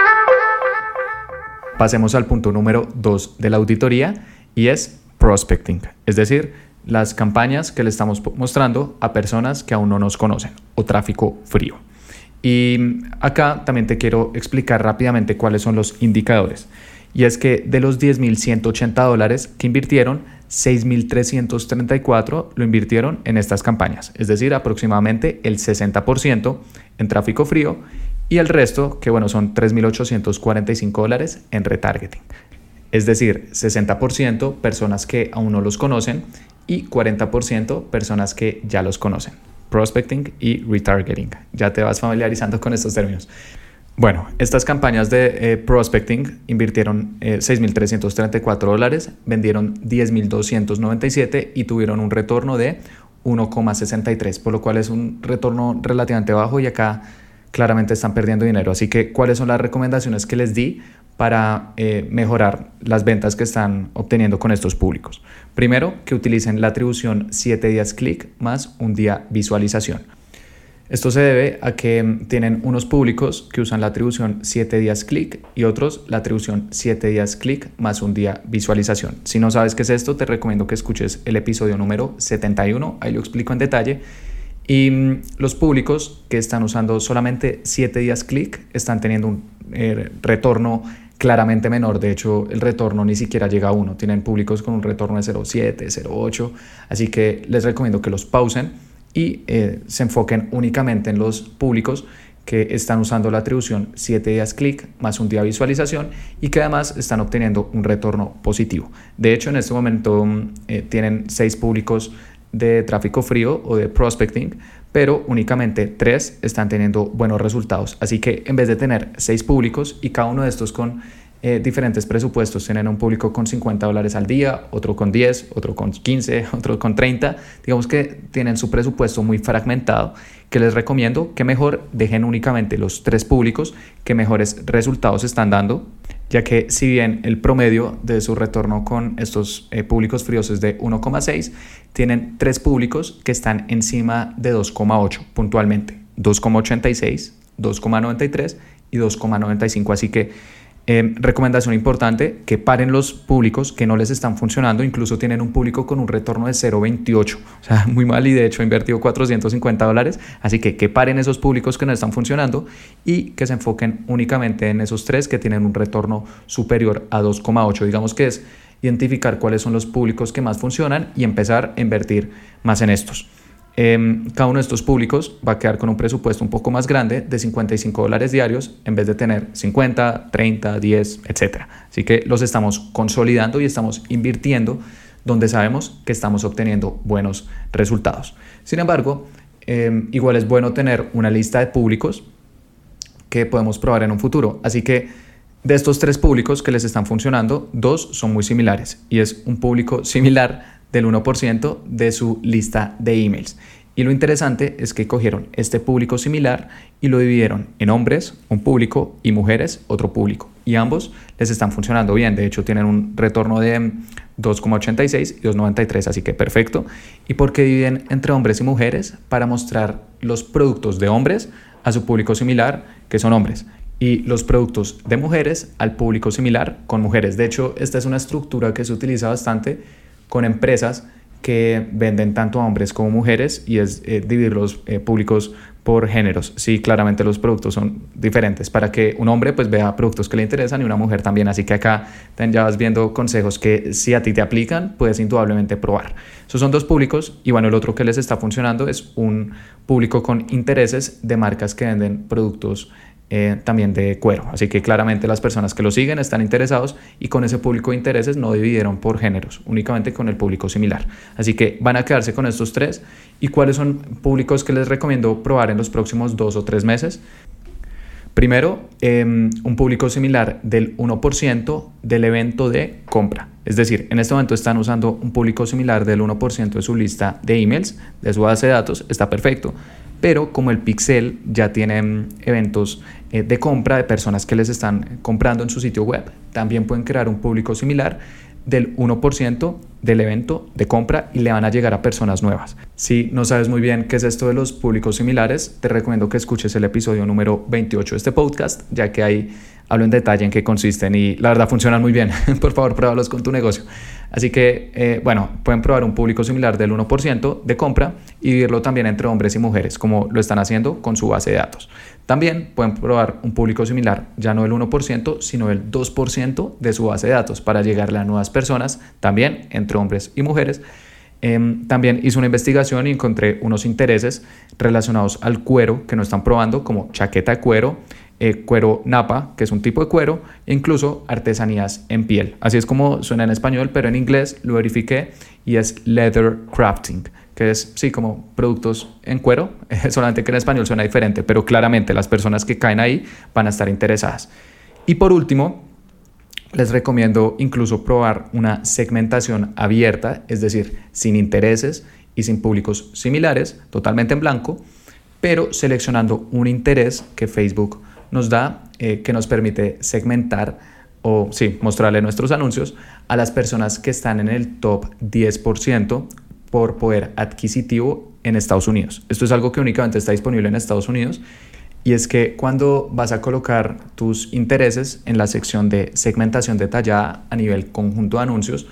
Pasemos 1.79 2.15
al 2.15 2.27
punto 2.27 2.53
número 2.53 2.89
2 2.95 3.37
de 3.39 3.51
la 3.51 3.57
auditoría 3.57 4.27
y 4.55 4.69
es 4.69 5.01
prospecting, 5.19 5.83
es 6.07 6.17
decir, 6.17 6.55
las 6.87 7.15
campañas 7.15 7.73
que 7.73 7.83
le 7.83 7.91
estamos 7.91 8.23
mostrando 8.37 8.97
a 9.01 9.13
personas 9.13 9.65
que 9.65 9.75
aún 9.75 9.89
no 9.89 9.99
nos 9.99 10.17
conocen 10.17 10.53
o 10.75 10.85
tráfico 10.85 11.39
frío. 11.45 11.77
Y 12.43 12.99
acá 13.21 13.63
también 13.65 13.87
te 13.87 13.97
quiero 13.97 14.31
explicar 14.35 14.83
rápidamente 14.83 15.37
cuáles 15.39 15.63
son 15.63 15.77
los 15.77 15.97
indicadores. 16.01 16.69
Y 17.15 17.25
es 17.25 17.39
que 17.39 17.65
de 17.67 17.81
los 17.81 17.99
10.180 18.01 18.93
dólares 18.93 19.49
que 19.57 19.67
invirtieron, 19.69 20.23
6.334 20.51 22.49
lo 22.55 22.65
invirtieron 22.65 23.21
en 23.25 23.39
estas 23.39 23.63
campañas, 23.63 24.13
es 24.17 24.27
decir, 24.29 24.53
aproximadamente 24.55 25.41
el 25.43 25.57
60% 25.59 26.59
en 26.99 27.09
tráfico 27.09 27.45
frío 27.45 27.79
y 28.29 28.39
el 28.39 28.49
resto, 28.49 29.01
que 29.01 29.11
bueno, 29.11 29.29
son 29.29 29.55
3.845 29.55 30.93
dólares 30.93 31.45
en 31.51 31.65
retargeting. 31.65 32.23
Es 32.93 33.07
decir, 33.07 33.49
60% 33.51 34.55
personas 34.57 35.07
que 35.07 35.31
aún 35.33 35.53
no 35.53 35.61
los 35.61 35.79
conocen 35.79 36.23
y 36.67 36.85
40% 36.85 37.85
personas 37.91 38.35
que 38.35 38.63
ya 38.67 38.83
los 38.83 38.99
conocen. 38.99 39.35
Prospecting 39.69 40.33
y 40.39 40.63
retargeting. 40.63 41.31
Ya 41.53 41.73
te 41.73 41.83
vas 41.83 42.01
familiarizando 42.01 42.61
con 42.61 42.73
estos 42.73 42.95
términos. 42.95 43.29
Bueno, 43.97 44.27
estas 44.39 44.65
campañas 44.65 45.09
de 45.09 45.53
eh, 45.53 45.57
prospecting 45.57 46.41
invirtieron 46.49 47.17
6.334 47.21 48.59
dólares, 48.59 49.11
vendieron 49.25 49.75
10.297 49.83 51.53
y 51.55 51.65
tuvieron 51.65 52.01
un 52.01 52.11
retorno 52.11 52.59
de 52.59 52.81
1,63, 53.25 54.43
por 54.43 54.53
lo 54.53 54.61
cual 54.61 54.77
es 54.77 54.91
un 54.91 55.21
retorno 55.23 55.81
relativamente 55.83 56.33
bajo 56.33 56.61
y 56.61 56.67
acá 56.67 57.03
claramente 57.51 57.95
están 57.95 58.15
perdiendo 58.15 58.45
dinero. 58.45 58.73
Así 58.73 58.89
que, 58.89 59.13
¿cuáles 59.13 59.39
son 59.39 59.49
las 59.49 59.61
recomendaciones 59.61 60.27
que 60.27 60.37
les 60.37 60.55
di 60.55 60.83
para 61.17 61.73
eh, 61.77 62.07
mejorar 62.11 62.71
las 62.81 63.05
ventas 63.05 63.37
que 63.37 63.45
están 63.45 63.91
obteniendo 63.95 64.39
con 64.41 64.51
estos 64.51 64.75
públicos? 64.75 65.23
Primero, 65.55 65.95
que 66.05 66.17
utilicen 66.17 66.61
la 66.61 66.69
atribución 66.69 67.29
7 67.31 67.69
días 67.69 67.95
clic 67.95 68.29
más 68.39 68.75
un 68.81 68.95
día 68.95 69.27
visualización. 69.31 70.03
Esto 70.91 71.11
se 71.11 71.21
debe 71.21 71.59
a 71.63 71.73
que 71.73 72.19
tienen 72.29 72.61
unos 72.63 72.85
públicos 72.85 73.49
que 73.51 73.63
usan 73.63 73.81
la 73.81 73.87
atribución 73.87 74.41
7 74.43 74.79
días 74.79 75.05
clic 75.05 75.41
y 75.55 75.65
otros 75.65 76.03
la 76.09 76.19
atribución 76.19 76.69
7 76.71 77.09
días 77.09 77.37
clic 77.37 77.71
más 77.79 78.03
un 78.03 78.13
día 78.13 78.43
visualización. 78.45 79.15
Si 79.25 79.39
no 79.39 79.51
sabes 79.51 79.75
qué 79.75 79.83
es 79.83 79.91
esto, 79.91 80.17
te 80.17 80.27
recomiendo 80.27 80.67
que 80.67 80.75
escuches 80.75 81.23
el 81.25 81.37
episodio 81.37 81.79
número 81.79 82.15
71, 82.19 82.99
ahí 83.01 83.13
lo 83.13 83.21
explico 83.21 83.55
en 83.55 83.61
detalle. 83.61 84.01
Y 84.67 84.91
mm, 84.91 85.23
los 85.39 85.55
públicos 85.55 86.23
que 86.29 86.37
están 86.37 86.63
usando 86.63 87.01
solamente 87.01 87.61
7 87.63 88.01
días 88.01 88.23
clic 88.23 88.61
están 88.75 89.01
teniendo 89.01 89.29
un 89.29 89.45
eh, 89.73 90.11
retorno 90.21 90.83
claramente 91.17 91.71
menor. 91.71 91.99
De 91.99 92.11
hecho, 92.11 92.47
el 92.51 92.61
retorno 92.61 93.07
ni 93.07 93.17
siquiera 93.17 93.47
llega 93.47 93.69
a 93.69 93.73
1. 93.73 93.97
Tienen 93.97 94.21
públicos 94.21 94.63
con 94.63 94.75
un 94.75 94.83
retorno 94.83 95.17
de 95.17 95.23
0,7, 95.23 95.77
0,8. 95.77 96.51
Así 96.91 97.09
que 97.09 97.43
les 97.49 97.65
recomiendo 97.65 98.03
que 98.03 98.11
los 98.11 98.27
pausen 98.27 98.73
y 99.15 99.43
eh, 99.47 99.81
se 99.87 100.03
enfoquen 100.03 100.49
únicamente 100.51 101.11
en 101.11 101.19
los 101.19 101.41
públicos 101.41 102.05
que 102.45 102.69
están 102.73 103.01
usando 103.01 103.31
la 103.31 103.39
atribución 103.39 103.89
7 103.95 104.31
días 104.31 104.53
clic 104.53 104.89
más 104.99 105.19
un 105.19 105.29
día 105.29 105.43
visualización 105.43 106.09
y 106.41 106.49
que 106.49 106.61
además 106.61 106.95
están 106.97 107.21
obteniendo 107.21 107.71
un 107.73 107.85
retorno 107.85 108.35
positivo. 108.43 108.91
De 109.17 109.33
hecho, 109.33 109.51
en 109.51 109.57
este 109.57 109.73
momento 109.73 110.27
mm, 110.27 110.51
eh, 110.69 110.83
tienen 110.83 111.25
6 111.29 111.57
públicos 111.57 112.13
de 112.53 112.83
tráfico 112.83 113.23
frío 113.23 113.63
o 113.65 113.77
de 113.77 113.89
prospecting, 113.89 114.59
pero 114.93 115.25
únicamente 115.27 115.87
3 115.87 116.41
están 116.43 116.69
teniendo 116.69 117.07
buenos 117.07 117.41
resultados. 117.41 117.97
Así 118.01 118.21
que 118.21 118.45
en 118.47 118.57
vez 118.57 118.69
de 118.69 118.77
tener 118.77 119.11
6 119.17 119.43
públicos 119.43 119.99
y 120.03 120.11
cada 120.11 120.29
uno 120.29 120.43
de 120.43 120.49
estos 120.49 120.73
con 120.73 121.03
eh, 121.47 121.61
diferentes 121.61 122.07
presupuestos. 122.07 122.65
Tienen 122.65 122.89
un 122.89 122.97
público 122.97 123.31
con 123.31 123.47
50 123.47 123.85
dólares 123.85 124.15
al 124.15 124.27
día, 124.27 124.63
otro 124.71 124.97
con 124.97 125.13
10, 125.13 125.49
otro 125.55 125.75
con 125.75 125.91
15, 125.91 126.47
otro 126.53 126.79
con 126.79 126.95
30. 126.95 127.37
Digamos 127.67 127.87
que 127.87 128.19
tienen 128.31 128.57
su 128.57 128.71
presupuesto 128.71 129.23
muy 129.23 129.37
fragmentado, 129.37 130.15
que 130.49 130.59
les 130.59 130.73
recomiendo 130.73 131.35
que 131.35 131.45
mejor 131.45 131.87
dejen 131.93 132.25
únicamente 132.25 132.79
los 132.79 133.03
tres 133.03 133.27
públicos 133.27 133.75
que 134.05 134.15
mejores 134.15 134.65
resultados 134.65 135.23
están 135.23 135.51
dando, 135.51 135.87
ya 136.31 136.43
que 136.45 136.69
si 136.71 136.89
bien 136.89 137.21
el 137.25 137.39
promedio 137.39 137.99
de 138.03 138.23
su 138.23 138.35
retorno 138.35 138.83
con 138.83 139.17
estos 139.19 139.69
eh, 139.71 139.85
públicos 139.85 140.25
fríos 140.25 140.49
es 140.49 140.63
de 140.63 140.79
1,6, 140.79 141.53
tienen 141.93 142.39
tres 142.39 142.59
públicos 142.59 143.21
que 143.23 143.33
están 143.33 143.67
encima 143.69 144.33
de 144.39 144.55
2,8 144.55 145.21
puntualmente, 145.35 145.99
2,86, 146.17 147.33
2,93 147.59 148.57
y 148.91 148.97
2,95. 148.97 149.93
Así 149.93 150.09
que 150.09 150.33
Em, 150.87 151.15
recomendación 151.17 151.75
importante, 151.75 152.43
que 152.45 152.59
paren 152.59 152.93
los 152.93 153.15
públicos 153.15 153.73
que 153.73 153.87
no 153.87 153.97
les 153.97 154.11
están 154.11 154.37
funcionando, 154.37 154.85
incluso 154.85 155.19
tienen 155.19 155.41
un 155.41 155.51
público 155.51 155.87
con 155.87 155.99
un 155.99 156.09
retorno 156.09 156.47
de 156.47 156.53
0,28, 156.53 157.37
o 157.37 157.65
sea, 157.65 157.87
muy 157.89 158.05
mal 158.05 158.27
y 158.27 158.35
de 158.35 158.45
hecho 158.45 158.61
ha 158.61 158.65
invertido 158.65 159.01
450 159.01 159.83
dólares, 159.87 160.21
así 160.43 160.59
que 160.59 160.77
que 160.77 160.91
paren 160.91 161.19
esos 161.19 161.39
públicos 161.39 161.79
que 161.79 161.87
no 161.87 161.93
están 161.93 162.13
funcionando 162.13 162.67
y 163.03 163.31
que 163.31 163.47
se 163.47 163.55
enfoquen 163.55 164.05
únicamente 164.09 164.69
en 164.69 164.83
esos 164.83 165.07
tres 165.07 165.27
que 165.27 165.39
tienen 165.39 165.65
un 165.65 165.73
retorno 165.73 166.27
superior 166.45 167.07
a 167.11 167.23
2,8, 167.23 167.87
digamos 167.87 168.13
que 168.13 168.27
es 168.27 168.45
identificar 168.83 169.39
cuáles 169.39 169.63
son 169.63 169.73
los 169.73 169.87
públicos 169.87 170.35
que 170.35 170.43
más 170.43 170.59
funcionan 170.59 171.13
y 171.17 171.25
empezar 171.25 171.73
a 171.79 171.81
invertir 171.81 172.31
más 172.63 172.83
en 172.83 172.91
estos. 172.91 173.27
Em, 173.77 174.31
cada 174.31 174.49
uno 174.49 174.59
de 174.59 174.63
estos 174.63 174.83
públicos 174.83 175.37
va 175.47 175.53
a 175.53 175.59
quedar 175.59 175.79
con 175.79 175.89
un 175.89 175.97
presupuesto 175.97 176.45
un 176.45 176.51
poco 176.51 176.71
más 176.71 176.87
grande 176.87 177.21
de 177.23 177.39
55 177.39 178.03
dólares 178.03 178.31
diarios 178.31 178.77
en 178.85 178.95
vez 178.95 179.09
de 179.09 179.17
tener 179.17 179.49
50, 179.53 180.31
30, 180.31 180.79
10, 180.79 181.21
etc. 181.27 181.63
Así 181.91 182.05
que 182.05 182.23
los 182.27 182.41
estamos 182.41 182.79
consolidando 182.93 183.61
y 183.61 183.65
estamos 183.65 184.05
invirtiendo 184.09 184.79
donde 185.25 185.49
sabemos 185.49 186.01
que 186.05 186.13
estamos 186.13 186.45
obteniendo 186.45 187.01
buenos 187.05 187.49
resultados. 187.73 188.37
Sin 188.63 188.79
embargo, 188.79 189.27
em, 189.67 190.09
igual 190.13 190.37
es 190.37 190.47
bueno 190.47 190.73
tener 190.73 191.09
una 191.13 191.31
lista 191.31 191.59
de 191.59 191.67
públicos 191.67 192.23
que 193.29 193.47
podemos 193.47 193.81
probar 193.81 194.05
en 194.05 194.13
un 194.13 194.21
futuro. 194.21 194.61
Así 194.63 194.83
que 194.83 195.09
de 195.65 195.75
estos 195.75 195.99
tres 195.99 196.19
públicos 196.19 196.63
que 196.63 196.71
les 196.71 196.85
están 196.85 197.07
funcionando, 197.07 197.71
dos 197.73 198.11
son 198.13 198.33
muy 198.33 198.45
similares 198.45 199.03
y 199.09 199.19
es 199.19 199.43
un 199.47 199.57
público 199.57 200.05
similar 200.05 200.83
del 200.95 201.07
1% 201.07 201.79
de 201.85 202.13
su 202.13 202.41
lista 202.43 202.97
de 202.99 203.25
emails. 203.25 203.59
Y 203.97 204.03
lo 204.03 204.11
interesante 204.11 204.77
es 204.79 204.93
que 204.93 205.07
cogieron 205.07 205.47
este 205.53 205.79
público 205.79 206.19
similar 206.19 206.69
y 207.01 207.09
lo 207.09 207.19
dividieron 207.19 207.69
en 207.79 207.91
hombres, 207.91 208.35
un 208.49 208.61
público, 208.61 209.17
y 209.23 209.31
mujeres, 209.31 209.85
otro 209.87 210.13
público. 210.13 210.51
Y 210.65 210.75
ambos 210.75 211.13
les 211.39 211.51
están 211.51 211.71
funcionando 211.71 212.15
bien. 212.15 212.35
De 212.35 212.45
hecho, 212.45 212.65
tienen 212.65 212.87
un 212.87 213.13
retorno 213.17 213.61
de 213.61 213.93
2,86 214.39 215.37
y 215.39 215.47
2,93, 215.47 216.09
así 216.09 216.23
que 216.23 216.35
perfecto. 216.35 216.87
¿Y 217.29 217.35
por 217.35 217.53
qué 217.53 217.63
dividen 217.63 218.05
entre 218.11 218.33
hombres 218.33 218.61
y 218.61 218.65
mujeres? 218.65 219.15
Para 219.29 219.47
mostrar 219.47 220.03
los 220.21 220.43
productos 220.43 220.99
de 220.99 221.09
hombres 221.09 221.51
a 221.85 221.93
su 221.93 222.05
público 222.05 222.35
similar, 222.35 222.87
que 223.09 223.21
son 223.21 223.33
hombres. 223.33 223.67
Y 224.01 224.19
los 224.19 224.43
productos 224.43 224.99
de 225.07 225.17
mujeres 225.19 225.73
al 225.79 225.95
público 225.95 226.33
similar 226.33 226.79
con 226.89 227.01
mujeres. 227.01 227.37
De 227.37 227.45
hecho, 227.45 227.77
esta 227.79 227.99
es 227.99 228.07
una 228.07 228.17
estructura 228.17 228.75
que 228.75 228.85
se 228.85 228.93
utiliza 228.93 229.29
bastante 229.29 229.85
con 230.29 230.45
empresas 230.45 231.07
que 231.43 231.87
venden 231.93 232.33
tanto 232.33 232.61
a 232.61 232.67
hombres 232.67 232.95
como 232.95 233.11
mujeres 233.11 233.65
y 233.67 233.79
es 233.79 234.03
eh, 234.07 234.25
dividir 234.27 234.55
los 234.55 234.81
eh, 234.87 234.99
públicos 234.99 235.53
por 235.85 236.09
géneros. 236.09 236.55
Sí, 236.57 236.81
claramente 236.81 237.23
los 237.23 237.39
productos 237.39 237.75
son 237.75 238.05
diferentes 238.15 238.71
para 238.71 238.91
que 238.91 239.15
un 239.19 239.29
hombre 239.29 239.53
pues 239.53 239.69
vea 239.69 239.95
productos 239.95 240.31
que 240.31 240.39
le 240.39 240.43
interesan 240.43 240.81
y 240.81 240.85
una 240.85 240.97
mujer 240.97 241.21
también. 241.21 241.47
Así 241.47 241.65
que 241.65 241.75
acá 241.75 242.09
ya 242.51 242.65
vas 242.65 242.79
viendo 242.79 243.13
consejos 243.13 243.59
que 243.59 243.93
si 243.93 244.15
a 244.15 244.23
ti 244.23 244.33
te 244.33 244.41
aplican 244.41 244.95
puedes 244.97 245.21
indudablemente 245.21 245.77
probar. 245.77 246.15
Esos 246.49 246.63
son 246.63 246.71
dos 246.71 246.85
públicos 246.85 247.39
y 247.45 247.51
bueno, 247.51 247.69
el 247.69 247.75
otro 247.75 247.95
que 247.95 248.05
les 248.05 248.17
está 248.17 248.39
funcionando 248.39 248.89
es 248.89 249.13
un 249.15 249.53
público 249.85 250.23
con 250.23 250.47
intereses 250.49 251.21
de 251.23 251.37
marcas 251.37 251.75
que 251.75 251.85
venden 251.85 252.27
productos 252.27 252.91
eh, 253.31 253.57
también 253.65 253.95
de 253.95 254.19
cuero. 254.19 254.45
Así 254.53 254.69
que 254.69 254.83
claramente 254.83 255.27
las 255.27 255.41
personas 255.41 255.73
que 255.73 255.83
lo 255.83 255.91
siguen 255.91 256.19
están 256.19 256.43
interesados 256.43 256.95
y 257.19 257.29
con 257.29 257.43
ese 257.43 257.59
público 257.59 257.91
de 257.91 257.97
intereses 257.97 258.37
no 258.37 258.53
dividieron 258.53 258.99
por 258.99 259.19
géneros, 259.19 259.63
únicamente 259.65 260.13
con 260.13 260.29
el 260.29 260.37
público 260.37 260.69
similar. 260.69 261.07
Así 261.37 261.55
que 261.55 261.79
van 261.81 261.97
a 261.97 262.05
quedarse 262.05 262.35
con 262.35 262.47
estos 262.47 262.75
tres. 262.75 263.03
¿Y 263.41 263.49
cuáles 263.49 263.77
son 263.77 263.97
públicos 263.97 264.63
que 264.63 264.75
les 264.75 264.89
recomiendo 264.89 265.43
probar 265.43 265.71
en 265.71 265.79
los 265.79 265.89
próximos 265.89 266.37
dos 266.37 266.55
o 266.55 266.65
tres 266.65 266.85
meses? 266.85 267.21
Primero, 268.35 268.91
em, 269.01 269.49
un 269.63 269.77
público 269.77 270.11
similar 270.11 270.61
del 270.63 270.95
1% 270.99 271.93
del 272.03 272.25
evento 272.25 272.69
de 272.69 273.01
compra. 273.07 273.49
Es 273.65 273.77
decir, 273.77 274.07
en 274.11 274.19
este 274.19 274.35
momento 274.35 274.55
están 274.55 274.77
usando 274.77 275.13
un 275.13 275.33
público 275.33 275.67
similar 275.67 276.05
del 276.05 276.21
1% 276.21 276.79
de 276.79 276.83
su 276.83 276.95
lista 276.95 277.41
de 277.43 277.59
emails, 277.59 277.99
de 278.21 278.35
su 278.35 278.43
base 278.43 278.67
de 278.67 278.73
datos, 278.73 279.07
está 279.09 279.31
perfecto 279.31 279.73
pero 280.25 280.55
como 280.55 280.71
el 280.71 280.79
Pixel 280.79 281.39
ya 281.45 281.75
tiene 281.75 282.01
mm, 282.01 282.29
eventos 282.47 283.03
eh, 283.31 283.43
de 283.43 283.59
compra 283.59 283.99
de 283.99 284.05
personas 284.05 284.47
que 284.47 284.57
les 284.57 284.71
están 284.71 285.19
comprando 285.21 285.63
en 285.63 285.69
su 285.69 285.81
sitio 285.81 286.03
web, 286.03 286.31
también 286.55 286.87
pueden 286.87 287.05
crear 287.05 287.29
un 287.29 287.41
público 287.41 287.75
similar 287.75 288.21
del 288.65 288.97
1% 288.97 289.77
del 290.01 290.21
evento 290.23 290.67
de 290.75 290.87
compra 290.87 291.31
y 291.35 291.41
le 291.41 291.53
van 291.53 291.67
a 291.67 291.69
llegar 291.69 291.93
a 291.93 292.01
personas 292.01 292.43
nuevas. 292.43 292.79
Si 292.97 293.29
no 293.35 293.45
sabes 293.45 293.69
muy 293.69 293.83
bien 293.83 294.05
qué 294.05 294.17
es 294.17 294.23
esto 294.23 294.49
de 294.49 294.55
los 294.55 294.73
públicos 294.73 295.17
similares, 295.17 295.77
te 295.81 295.89
recomiendo 295.89 296.31
que 296.31 296.39
escuches 296.39 296.75
el 296.75 296.85
episodio 296.85 297.27
número 297.27 297.63
28 297.69 298.15
de 298.15 298.17
este 298.17 298.33
podcast, 298.33 298.81
ya 298.91 299.13
que 299.13 299.23
ahí 299.23 299.55
hablo 299.91 300.05
en 300.05 300.11
detalle 300.11 300.47
en 300.47 300.51
qué 300.51 300.65
consisten 300.65 301.15
y 301.15 301.37
la 301.37 301.51
verdad 301.51 301.69
funcionan 301.69 302.01
muy 302.01 302.13
bien. 302.13 302.31
Por 302.63 302.73
favor, 302.73 302.95
pruébalos 302.95 303.29
con 303.29 303.43
tu 303.43 303.53
negocio. 303.53 303.85
Así 304.35 304.51
que, 304.51 304.91
eh, 304.95 305.21
bueno, 305.23 305.49
pueden 305.63 305.81
probar 305.81 306.03
un 306.03 306.13
público 306.13 306.43
similar 306.43 306.77
del 306.77 306.91
1% 306.91 307.63
de 307.65 307.77
compra 307.77 308.15
y 308.41 308.49
dividirlo 308.49 308.83
también 308.83 309.07
entre 309.07 309.29
hombres 309.29 309.55
y 309.55 309.61
mujeres, 309.61 309.97
como 309.97 310.29
lo 310.33 310.41
están 310.41 310.59
haciendo 310.59 311.01
con 311.03 311.17
su 311.17 311.29
base 311.29 311.53
de 311.53 311.59
datos. 311.59 311.89
También 312.27 312.73
pueden 312.75 312.95
probar 312.95 313.39
un 313.45 313.55
público 313.55 313.87
similar, 313.87 314.27
ya 314.37 314.53
no 314.53 314.65
el 314.65 314.73
1%, 314.73 315.41
sino 315.41 315.71
el 315.71 315.89
2% 315.89 316.73
de 316.81 316.93
su 316.93 317.07
base 317.07 317.29
de 317.29 317.33
datos 317.35 317.61
para 317.61 317.83
llegarle 317.83 318.19
a 318.19 318.25
nuevas 318.25 318.51
personas, 318.51 319.01
también 319.21 319.69
entre 319.71 319.99
hombres 319.99 320.33
y 320.35 320.43
mujeres. 320.43 320.83
Em, 321.41 321.87
también 321.87 322.19
hice 322.25 322.37
una 322.37 322.47
investigación 322.47 323.07
y 323.07 323.13
encontré 323.13 323.61
unos 323.63 323.87
intereses 323.87 324.45
relacionados 324.79 325.39
al 325.43 325.63
cuero 325.63 326.09
que 326.09 326.17
no 326.17 326.23
están 326.23 326.43
probando, 326.43 326.83
como 326.83 327.09
chaqueta 327.13 327.53
de 327.53 327.61
cuero, 327.61 327.99
eh, 328.45 328.63
cuero 328.67 329.01
napa, 329.07 329.55
que 329.57 329.65
es 329.65 329.73
un 329.73 329.81
tipo 329.81 330.03
de 330.03 330.09
cuero, 330.11 330.43
e 330.67 330.75
incluso 330.75 331.25
artesanías 331.29 332.05
en 332.11 332.27
piel. 332.27 332.57
Así 332.61 332.77
es 332.77 332.85
como 332.85 333.23
suena 333.23 333.45
en 333.45 333.51
español, 333.51 333.89
pero 333.91 334.07
en 334.07 334.17
inglés 334.17 334.59
lo 334.63 334.75
verifiqué 334.75 335.31
y 335.65 335.77
es 335.77 336.07
leather 336.07 336.59
crafting, 336.71 337.27
que 337.55 337.71
es, 337.71 337.93
sí, 337.95 338.11
como 338.11 338.53
productos 338.55 339.09
en 339.23 339.39
cuero, 339.39 339.71
solamente 340.11 340.45
que 340.45 340.51
en 340.51 340.57
español 340.57 340.87
suena 340.87 341.05
diferente, 341.05 341.43
pero 341.43 341.65
claramente 341.65 342.13
las 342.13 342.29
personas 342.29 342.67
que 342.67 342.79
caen 342.79 343.01
ahí 343.01 343.25
van 343.55 343.65
a 343.65 343.71
estar 343.71 343.89
interesadas. 343.89 344.51
Y 345.07 345.15
por 345.15 345.33
último, 345.33 345.83
les 346.75 346.91
recomiendo 346.91 347.57
incluso 347.59 348.05
probar 348.05 348.51
una 348.53 348.85
segmentación 348.85 349.73
abierta, 349.77 350.43
es 350.49 350.61
decir, 350.61 350.99
sin 351.13 351.35
intereses 351.35 352.05
y 352.35 352.43
sin 352.43 352.61
públicos 352.61 353.11
similares, 353.15 353.81
totalmente 353.89 354.35
en 354.35 354.41
blanco, 354.41 354.85
pero 355.41 355.73
seleccionando 355.73 356.47
un 356.53 356.67
interés 356.67 357.25
que 357.37 357.47
Facebook 357.47 358.03
nos 358.35 358.51
da, 358.51 358.83
eh, 358.99 359.23
que 359.23 359.33
nos 359.33 359.47
permite 359.47 359.97
segmentar 360.01 360.79
o 361.23 361.49
sí, 361.53 361.79
mostrarle 361.81 362.21
nuestros 362.21 362.51
anuncios 362.53 362.95
a 363.29 363.37
las 363.37 363.51
personas 363.51 363.99
que 363.99 364.11
están 364.11 364.41
en 364.41 364.49
el 364.49 364.79
top 364.81 365.07
10% 365.23 366.27
por 366.71 366.99
poder 366.99 367.33
adquisitivo 367.37 368.33
en 368.43 368.57
Estados 368.57 368.89
Unidos. 368.89 369.25
Esto 369.31 369.47
es 369.47 369.53
algo 369.53 369.73
que 369.73 369.81
únicamente 369.81 370.19
está 370.19 370.33
disponible 370.33 370.69
en 370.69 370.75
Estados 370.75 371.09
Unidos 371.09 371.41
y 372.03 372.13
es 372.13 372.29
que 372.29 372.57
cuando 372.57 373.09
vas 373.11 373.33
a 373.33 373.41
colocar 373.41 373.97
tus 374.17 374.53
intereses 374.53 375.23
en 375.25 375.39
la 375.39 375.47
sección 375.47 375.89
de 375.89 376.11
segmentación 376.15 376.77
detallada 376.77 377.45
a 377.49 377.57
nivel 377.57 377.87
conjunto 377.87 378.37
de 378.37 378.43
anuncios, 378.43 378.87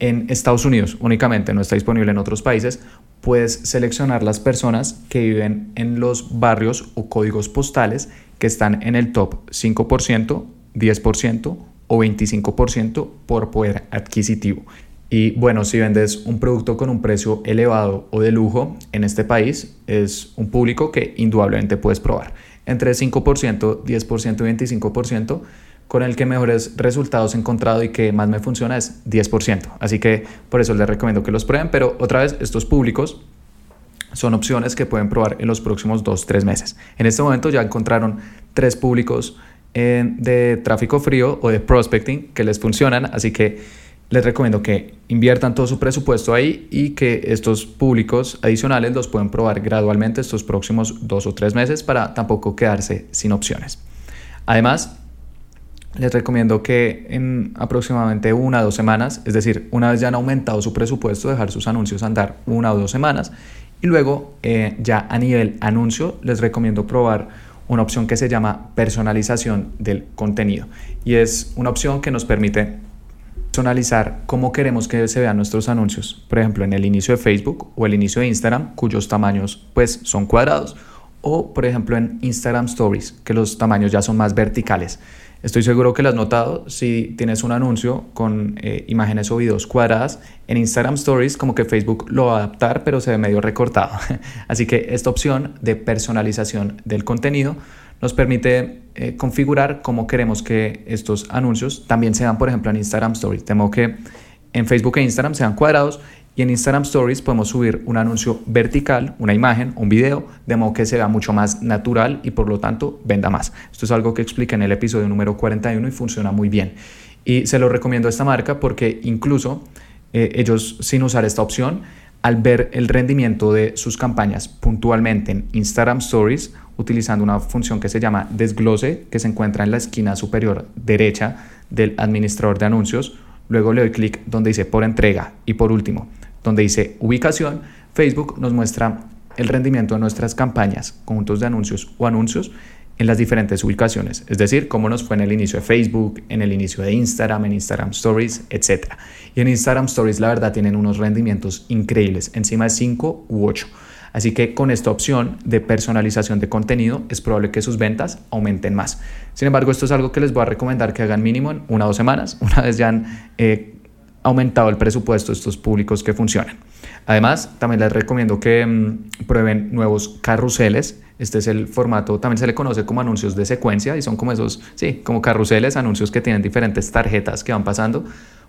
en 0.00 0.26
Estados 0.30 0.64
Unidos 0.64 0.96
únicamente, 1.00 1.54
no 1.54 1.60
está 1.60 1.74
disponible 1.74 2.10
en 2.10 2.18
otros 2.18 2.42
países, 2.42 2.80
puedes 3.20 3.54
seleccionar 3.54 4.22
las 4.22 4.40
personas 4.40 5.00
que 5.08 5.20
viven 5.20 5.72
en 5.74 6.00
los 6.00 6.38
barrios 6.38 6.90
o 6.94 7.08
códigos 7.08 7.48
postales 7.48 8.08
que 8.38 8.46
están 8.46 8.82
en 8.82 8.94
el 8.94 9.12
top 9.12 9.50
5%, 9.50 10.44
10% 10.74 11.56
o 11.88 11.98
25% 11.98 13.08
por 13.26 13.50
poder 13.50 13.84
adquisitivo. 13.90 14.62
Y 15.10 15.30
bueno, 15.32 15.64
si 15.64 15.78
vendes 15.78 16.26
un 16.26 16.38
producto 16.38 16.76
con 16.76 16.90
un 16.90 17.00
precio 17.00 17.42
elevado 17.46 18.08
o 18.10 18.20
de 18.20 18.30
lujo 18.30 18.76
en 18.92 19.04
este 19.04 19.24
país, 19.24 19.74
es 19.86 20.32
un 20.36 20.50
público 20.50 20.92
que 20.92 21.14
indudablemente 21.16 21.78
puedes 21.78 21.98
probar. 21.98 22.34
Entre 22.66 22.90
5%, 22.90 23.84
10% 23.84 23.86
y 23.86 24.78
25%, 24.78 25.40
con 25.88 26.02
el 26.02 26.16
que 26.16 26.26
mejores 26.26 26.74
resultados 26.76 27.34
he 27.34 27.38
encontrado 27.38 27.82
y 27.82 27.88
que 27.88 28.12
más 28.12 28.28
me 28.28 28.40
funciona 28.40 28.76
es 28.76 29.02
10%. 29.06 29.62
Así 29.80 29.98
que 29.98 30.24
por 30.50 30.60
eso 30.60 30.74
les 30.74 30.86
recomiendo 30.86 31.22
que 31.22 31.32
los 31.32 31.46
prueben, 31.46 31.70
pero 31.70 31.96
otra 31.98 32.20
vez 32.20 32.36
estos 32.40 32.66
públicos 32.66 33.22
son 34.12 34.34
opciones 34.34 34.74
que 34.74 34.86
pueden 34.86 35.08
probar 35.08 35.36
en 35.38 35.46
los 35.46 35.60
próximos 35.60 36.04
2-3 36.04 36.44
meses. 36.44 36.76
En 36.96 37.06
este 37.06 37.22
momento 37.22 37.50
ya 37.50 37.62
encontraron 37.62 38.18
tres 38.54 38.76
públicos 38.76 39.36
eh, 39.74 40.04
de 40.18 40.56
tráfico 40.56 40.98
frío 41.00 41.38
o 41.42 41.50
de 41.50 41.60
prospecting 41.60 42.28
que 42.34 42.44
les 42.44 42.58
funcionan, 42.58 43.06
así 43.06 43.32
que 43.32 43.62
les 44.10 44.24
recomiendo 44.24 44.62
que 44.62 44.94
inviertan 45.08 45.54
todo 45.54 45.66
su 45.66 45.78
presupuesto 45.78 46.32
ahí 46.32 46.66
y 46.70 46.90
que 46.90 47.24
estos 47.26 47.66
públicos 47.66 48.38
adicionales 48.42 48.94
los 48.94 49.06
pueden 49.06 49.28
probar 49.28 49.60
gradualmente 49.60 50.22
estos 50.22 50.42
próximos 50.42 51.06
dos 51.06 51.26
o 51.26 51.34
tres 51.34 51.54
meses 51.54 51.82
para 51.82 52.14
tampoco 52.14 52.56
quedarse 52.56 53.06
sin 53.10 53.32
opciones. 53.32 53.78
Además, 54.46 54.96
les 55.98 56.12
recomiendo 56.12 56.62
que 56.62 57.06
en 57.10 57.52
aproximadamente 57.56 58.32
una 58.32 58.62
o 58.62 58.64
dos 58.64 58.74
semanas, 58.74 59.20
es 59.26 59.34
decir, 59.34 59.68
una 59.72 59.90
vez 59.90 60.00
ya 60.00 60.08
han 60.08 60.14
aumentado 60.14 60.62
su 60.62 60.72
presupuesto, 60.72 61.28
dejar 61.28 61.50
sus 61.50 61.68
anuncios 61.68 62.02
andar 62.02 62.36
una 62.46 62.72
o 62.72 62.78
dos 62.78 62.90
semanas 62.90 63.32
y 63.80 63.86
luego 63.86 64.34
eh, 64.42 64.76
ya 64.80 65.06
a 65.08 65.18
nivel 65.18 65.56
anuncio 65.60 66.18
les 66.22 66.40
recomiendo 66.40 66.86
probar 66.86 67.28
una 67.68 67.82
opción 67.82 68.06
que 68.06 68.16
se 68.16 68.28
llama 68.28 68.70
personalización 68.74 69.72
del 69.78 70.06
contenido. 70.14 70.66
Y 71.04 71.14
es 71.14 71.52
una 71.56 71.70
opción 71.70 72.00
que 72.00 72.10
nos 72.10 72.24
permite 72.24 72.78
personalizar 73.58 74.20
cómo 74.26 74.52
queremos 74.52 74.86
que 74.86 75.08
se 75.08 75.18
vean 75.18 75.36
nuestros 75.36 75.68
anuncios, 75.68 76.24
por 76.28 76.38
ejemplo 76.38 76.62
en 76.62 76.72
el 76.72 76.84
inicio 76.84 77.16
de 77.16 77.20
Facebook 77.20 77.72
o 77.74 77.86
el 77.86 77.94
inicio 77.94 78.20
de 78.20 78.28
Instagram 78.28 78.76
cuyos 78.76 79.08
tamaños 79.08 79.66
pues 79.74 79.98
son 80.04 80.26
cuadrados. 80.26 80.76
O 81.22 81.52
por 81.52 81.66
ejemplo 81.66 81.96
en 81.96 82.20
Instagram 82.22 82.66
Stories 82.66 83.16
que 83.24 83.34
los 83.34 83.58
tamaños 83.58 83.90
ya 83.90 84.00
son 84.00 84.16
más 84.16 84.34
verticales. 84.34 85.00
Estoy 85.40 85.62
seguro 85.62 85.94
que 85.94 86.02
lo 86.02 86.08
has 86.08 86.16
notado 86.16 86.68
si 86.68 87.14
tienes 87.16 87.44
un 87.44 87.52
anuncio 87.52 88.06
con 88.12 88.58
eh, 88.60 88.84
imágenes 88.88 89.30
o 89.30 89.36
videos 89.36 89.68
cuadradas 89.68 90.18
en 90.48 90.56
Instagram 90.56 90.94
Stories, 90.94 91.36
como 91.36 91.54
que 91.54 91.64
Facebook 91.64 92.06
lo 92.08 92.26
va 92.26 92.34
a 92.34 92.36
adaptar, 92.38 92.82
pero 92.82 93.00
se 93.00 93.12
ve 93.12 93.18
medio 93.18 93.40
recortado. 93.40 93.92
Así 94.48 94.66
que 94.66 94.88
esta 94.90 95.10
opción 95.10 95.54
de 95.62 95.76
personalización 95.76 96.82
del 96.84 97.04
contenido 97.04 97.54
nos 98.00 98.14
permite 98.14 98.82
eh, 98.96 99.16
configurar 99.16 99.80
cómo 99.80 100.08
queremos 100.08 100.42
que 100.42 100.84
estos 100.88 101.26
anuncios 101.30 101.86
también 101.86 102.16
sean, 102.16 102.36
por 102.36 102.48
ejemplo, 102.48 102.72
en 102.72 102.76
Instagram 102.76 103.12
Stories. 103.12 103.44
Temo 103.44 103.70
que 103.70 103.94
en 104.52 104.66
Facebook 104.66 104.98
e 104.98 105.02
Instagram 105.02 105.34
sean 105.34 105.54
cuadrados 105.54 106.00
y 106.38 106.42
en 106.42 106.50
Instagram 106.50 106.82
Stories 106.82 107.20
podemos 107.20 107.48
subir 107.48 107.82
un 107.84 107.96
anuncio 107.96 108.38
vertical, 108.46 109.16
una 109.18 109.34
imagen, 109.34 109.72
un 109.74 109.88
video, 109.88 110.24
de 110.46 110.54
modo 110.54 110.72
que 110.72 110.86
se 110.86 110.94
vea 110.94 111.08
mucho 111.08 111.32
más 111.32 111.62
natural 111.62 112.20
y 112.22 112.30
por 112.30 112.48
lo 112.48 112.60
tanto 112.60 113.00
venda 113.04 113.28
más. 113.28 113.52
Esto 113.72 113.86
es 113.86 113.90
algo 113.90 114.14
que 114.14 114.22
explica 114.22 114.54
en 114.54 114.62
el 114.62 114.70
episodio 114.70 115.08
número 115.08 115.36
41 115.36 115.88
y 115.88 115.90
funciona 115.90 116.30
muy 116.30 116.48
bien. 116.48 116.74
Y 117.24 117.46
se 117.48 117.58
lo 117.58 117.68
recomiendo 117.68 118.06
a 118.06 118.10
esta 118.10 118.22
marca 118.22 118.60
porque 118.60 119.00
incluso 119.02 119.64
eh, 120.12 120.30
ellos 120.36 120.76
sin 120.78 121.02
usar 121.02 121.24
esta 121.24 121.42
opción, 121.42 121.80
al 122.22 122.36
ver 122.36 122.70
el 122.72 122.86
rendimiento 122.86 123.52
de 123.52 123.76
sus 123.76 123.96
campañas 123.96 124.46
puntualmente 124.46 125.32
en 125.32 125.48
Instagram 125.52 125.98
Stories, 125.98 126.54
utilizando 126.76 127.24
una 127.24 127.40
función 127.40 127.80
que 127.80 127.88
se 127.88 127.98
llama 127.98 128.28
desglose, 128.30 129.06
que 129.10 129.18
se 129.18 129.26
encuentra 129.26 129.64
en 129.64 129.72
la 129.72 129.78
esquina 129.78 130.14
superior 130.14 130.68
derecha 130.76 131.48
del 131.68 131.94
administrador 131.96 132.60
de 132.60 132.66
anuncios, 132.66 133.18
luego 133.48 133.72
le 133.72 133.80
doy 133.80 133.90
clic 133.90 134.20
donde 134.26 134.50
dice 134.50 134.66
por 134.66 134.84
entrega 134.84 135.32
y 135.44 135.54
por 135.54 135.72
último 135.72 136.06
donde 136.42 136.62
dice 136.62 136.96
ubicación, 137.00 137.62
Facebook 137.94 138.38
nos 138.38 138.52
muestra 138.52 139.04
el 139.36 139.48
rendimiento 139.48 139.94
de 139.94 140.00
nuestras 140.00 140.34
campañas, 140.34 141.00
conjuntos 141.04 141.40
de 141.40 141.46
anuncios 141.46 141.90
o 141.98 142.06
anuncios 142.06 142.50
en 142.98 143.06
las 143.06 143.16
diferentes 143.16 143.62
ubicaciones, 143.62 144.24
es 144.26 144.38
decir, 144.38 144.66
cómo 144.66 144.88
nos 144.88 145.04
fue 145.04 145.16
en 145.16 145.22
el 145.22 145.32
inicio 145.32 145.60
de 145.60 145.64
Facebook, 145.64 146.20
en 146.28 146.42
el 146.42 146.52
inicio 146.52 146.82
de 146.82 146.92
Instagram, 146.92 147.44
en 147.44 147.52
Instagram 147.52 147.90
Stories, 147.90 148.42
etc. 148.50 148.86
Y 149.36 149.40
en 149.40 149.48
Instagram 149.48 149.84
Stories 149.84 150.18
la 150.18 150.28
verdad 150.28 150.52
tienen 150.52 150.74
unos 150.74 150.98
rendimientos 150.98 151.64
increíbles, 151.68 152.32
encima 152.34 152.64
de 152.64 152.70
5 152.70 153.26
u 153.28 153.46
8. 153.46 153.68
Así 154.12 154.32
que 154.32 154.54
con 154.54 154.70
esta 154.70 154.90
opción 154.90 155.36
de 155.44 155.60
personalización 155.60 156.40
de 156.40 156.48
contenido 156.48 157.02
es 157.08 157.20
probable 157.20 157.50
que 157.50 157.62
sus 157.62 157.78
ventas 157.78 158.18
aumenten 158.30 158.74
más. 158.74 159.00
Sin 159.34 159.46
embargo, 159.46 159.70
esto 159.70 159.84
es 159.84 159.92
algo 159.92 160.10
que 160.10 160.20
les 160.20 160.32
voy 160.32 160.42
a 160.42 160.46
recomendar 160.46 160.92
que 160.92 161.02
hagan 161.02 161.22
mínimo 161.22 161.52
en 161.52 161.62
una 161.68 161.84
o 161.84 161.88
dos 161.88 161.96
semanas, 161.96 162.38
una 162.40 162.62
vez 162.62 162.78
ya 162.78 162.88
han 162.88 163.30
eh, 163.38 163.77
aumentado 164.22 164.68
el 164.68 164.76
presupuesto 164.76 165.32
de 165.32 165.38
estos 165.38 165.56
públicos 165.56 166.02
que 166.02 166.12
funcionan. 166.12 166.58
Además, 167.06 167.50
también 167.58 167.80
les 167.80 167.92
recomiendo 167.92 168.38
que 168.40 168.64
mm, 168.66 169.24
prueben 169.26 169.72
nuevos 169.72 170.18
carruseles. 170.20 171.00
Este 171.18 171.38
es 171.38 171.46
el 171.46 171.66
formato, 171.66 172.20
también 172.20 172.38
se 172.38 172.46
le 172.46 172.54
conoce 172.54 172.84
como 172.84 173.00
anuncios 173.00 173.34
de 173.34 173.44
secuencia 173.44 173.96
y 173.96 174.02
son 174.02 174.16
como 174.16 174.30
esos, 174.30 174.60
sí, 174.76 175.00
como 175.02 175.20
carruseles, 175.20 175.76
anuncios 175.76 176.10
que 176.10 176.20
tienen 176.20 176.42
diferentes 176.42 176.92
tarjetas 176.92 177.42
que 177.42 177.52
van 177.52 177.64
pasando, 177.64 178.04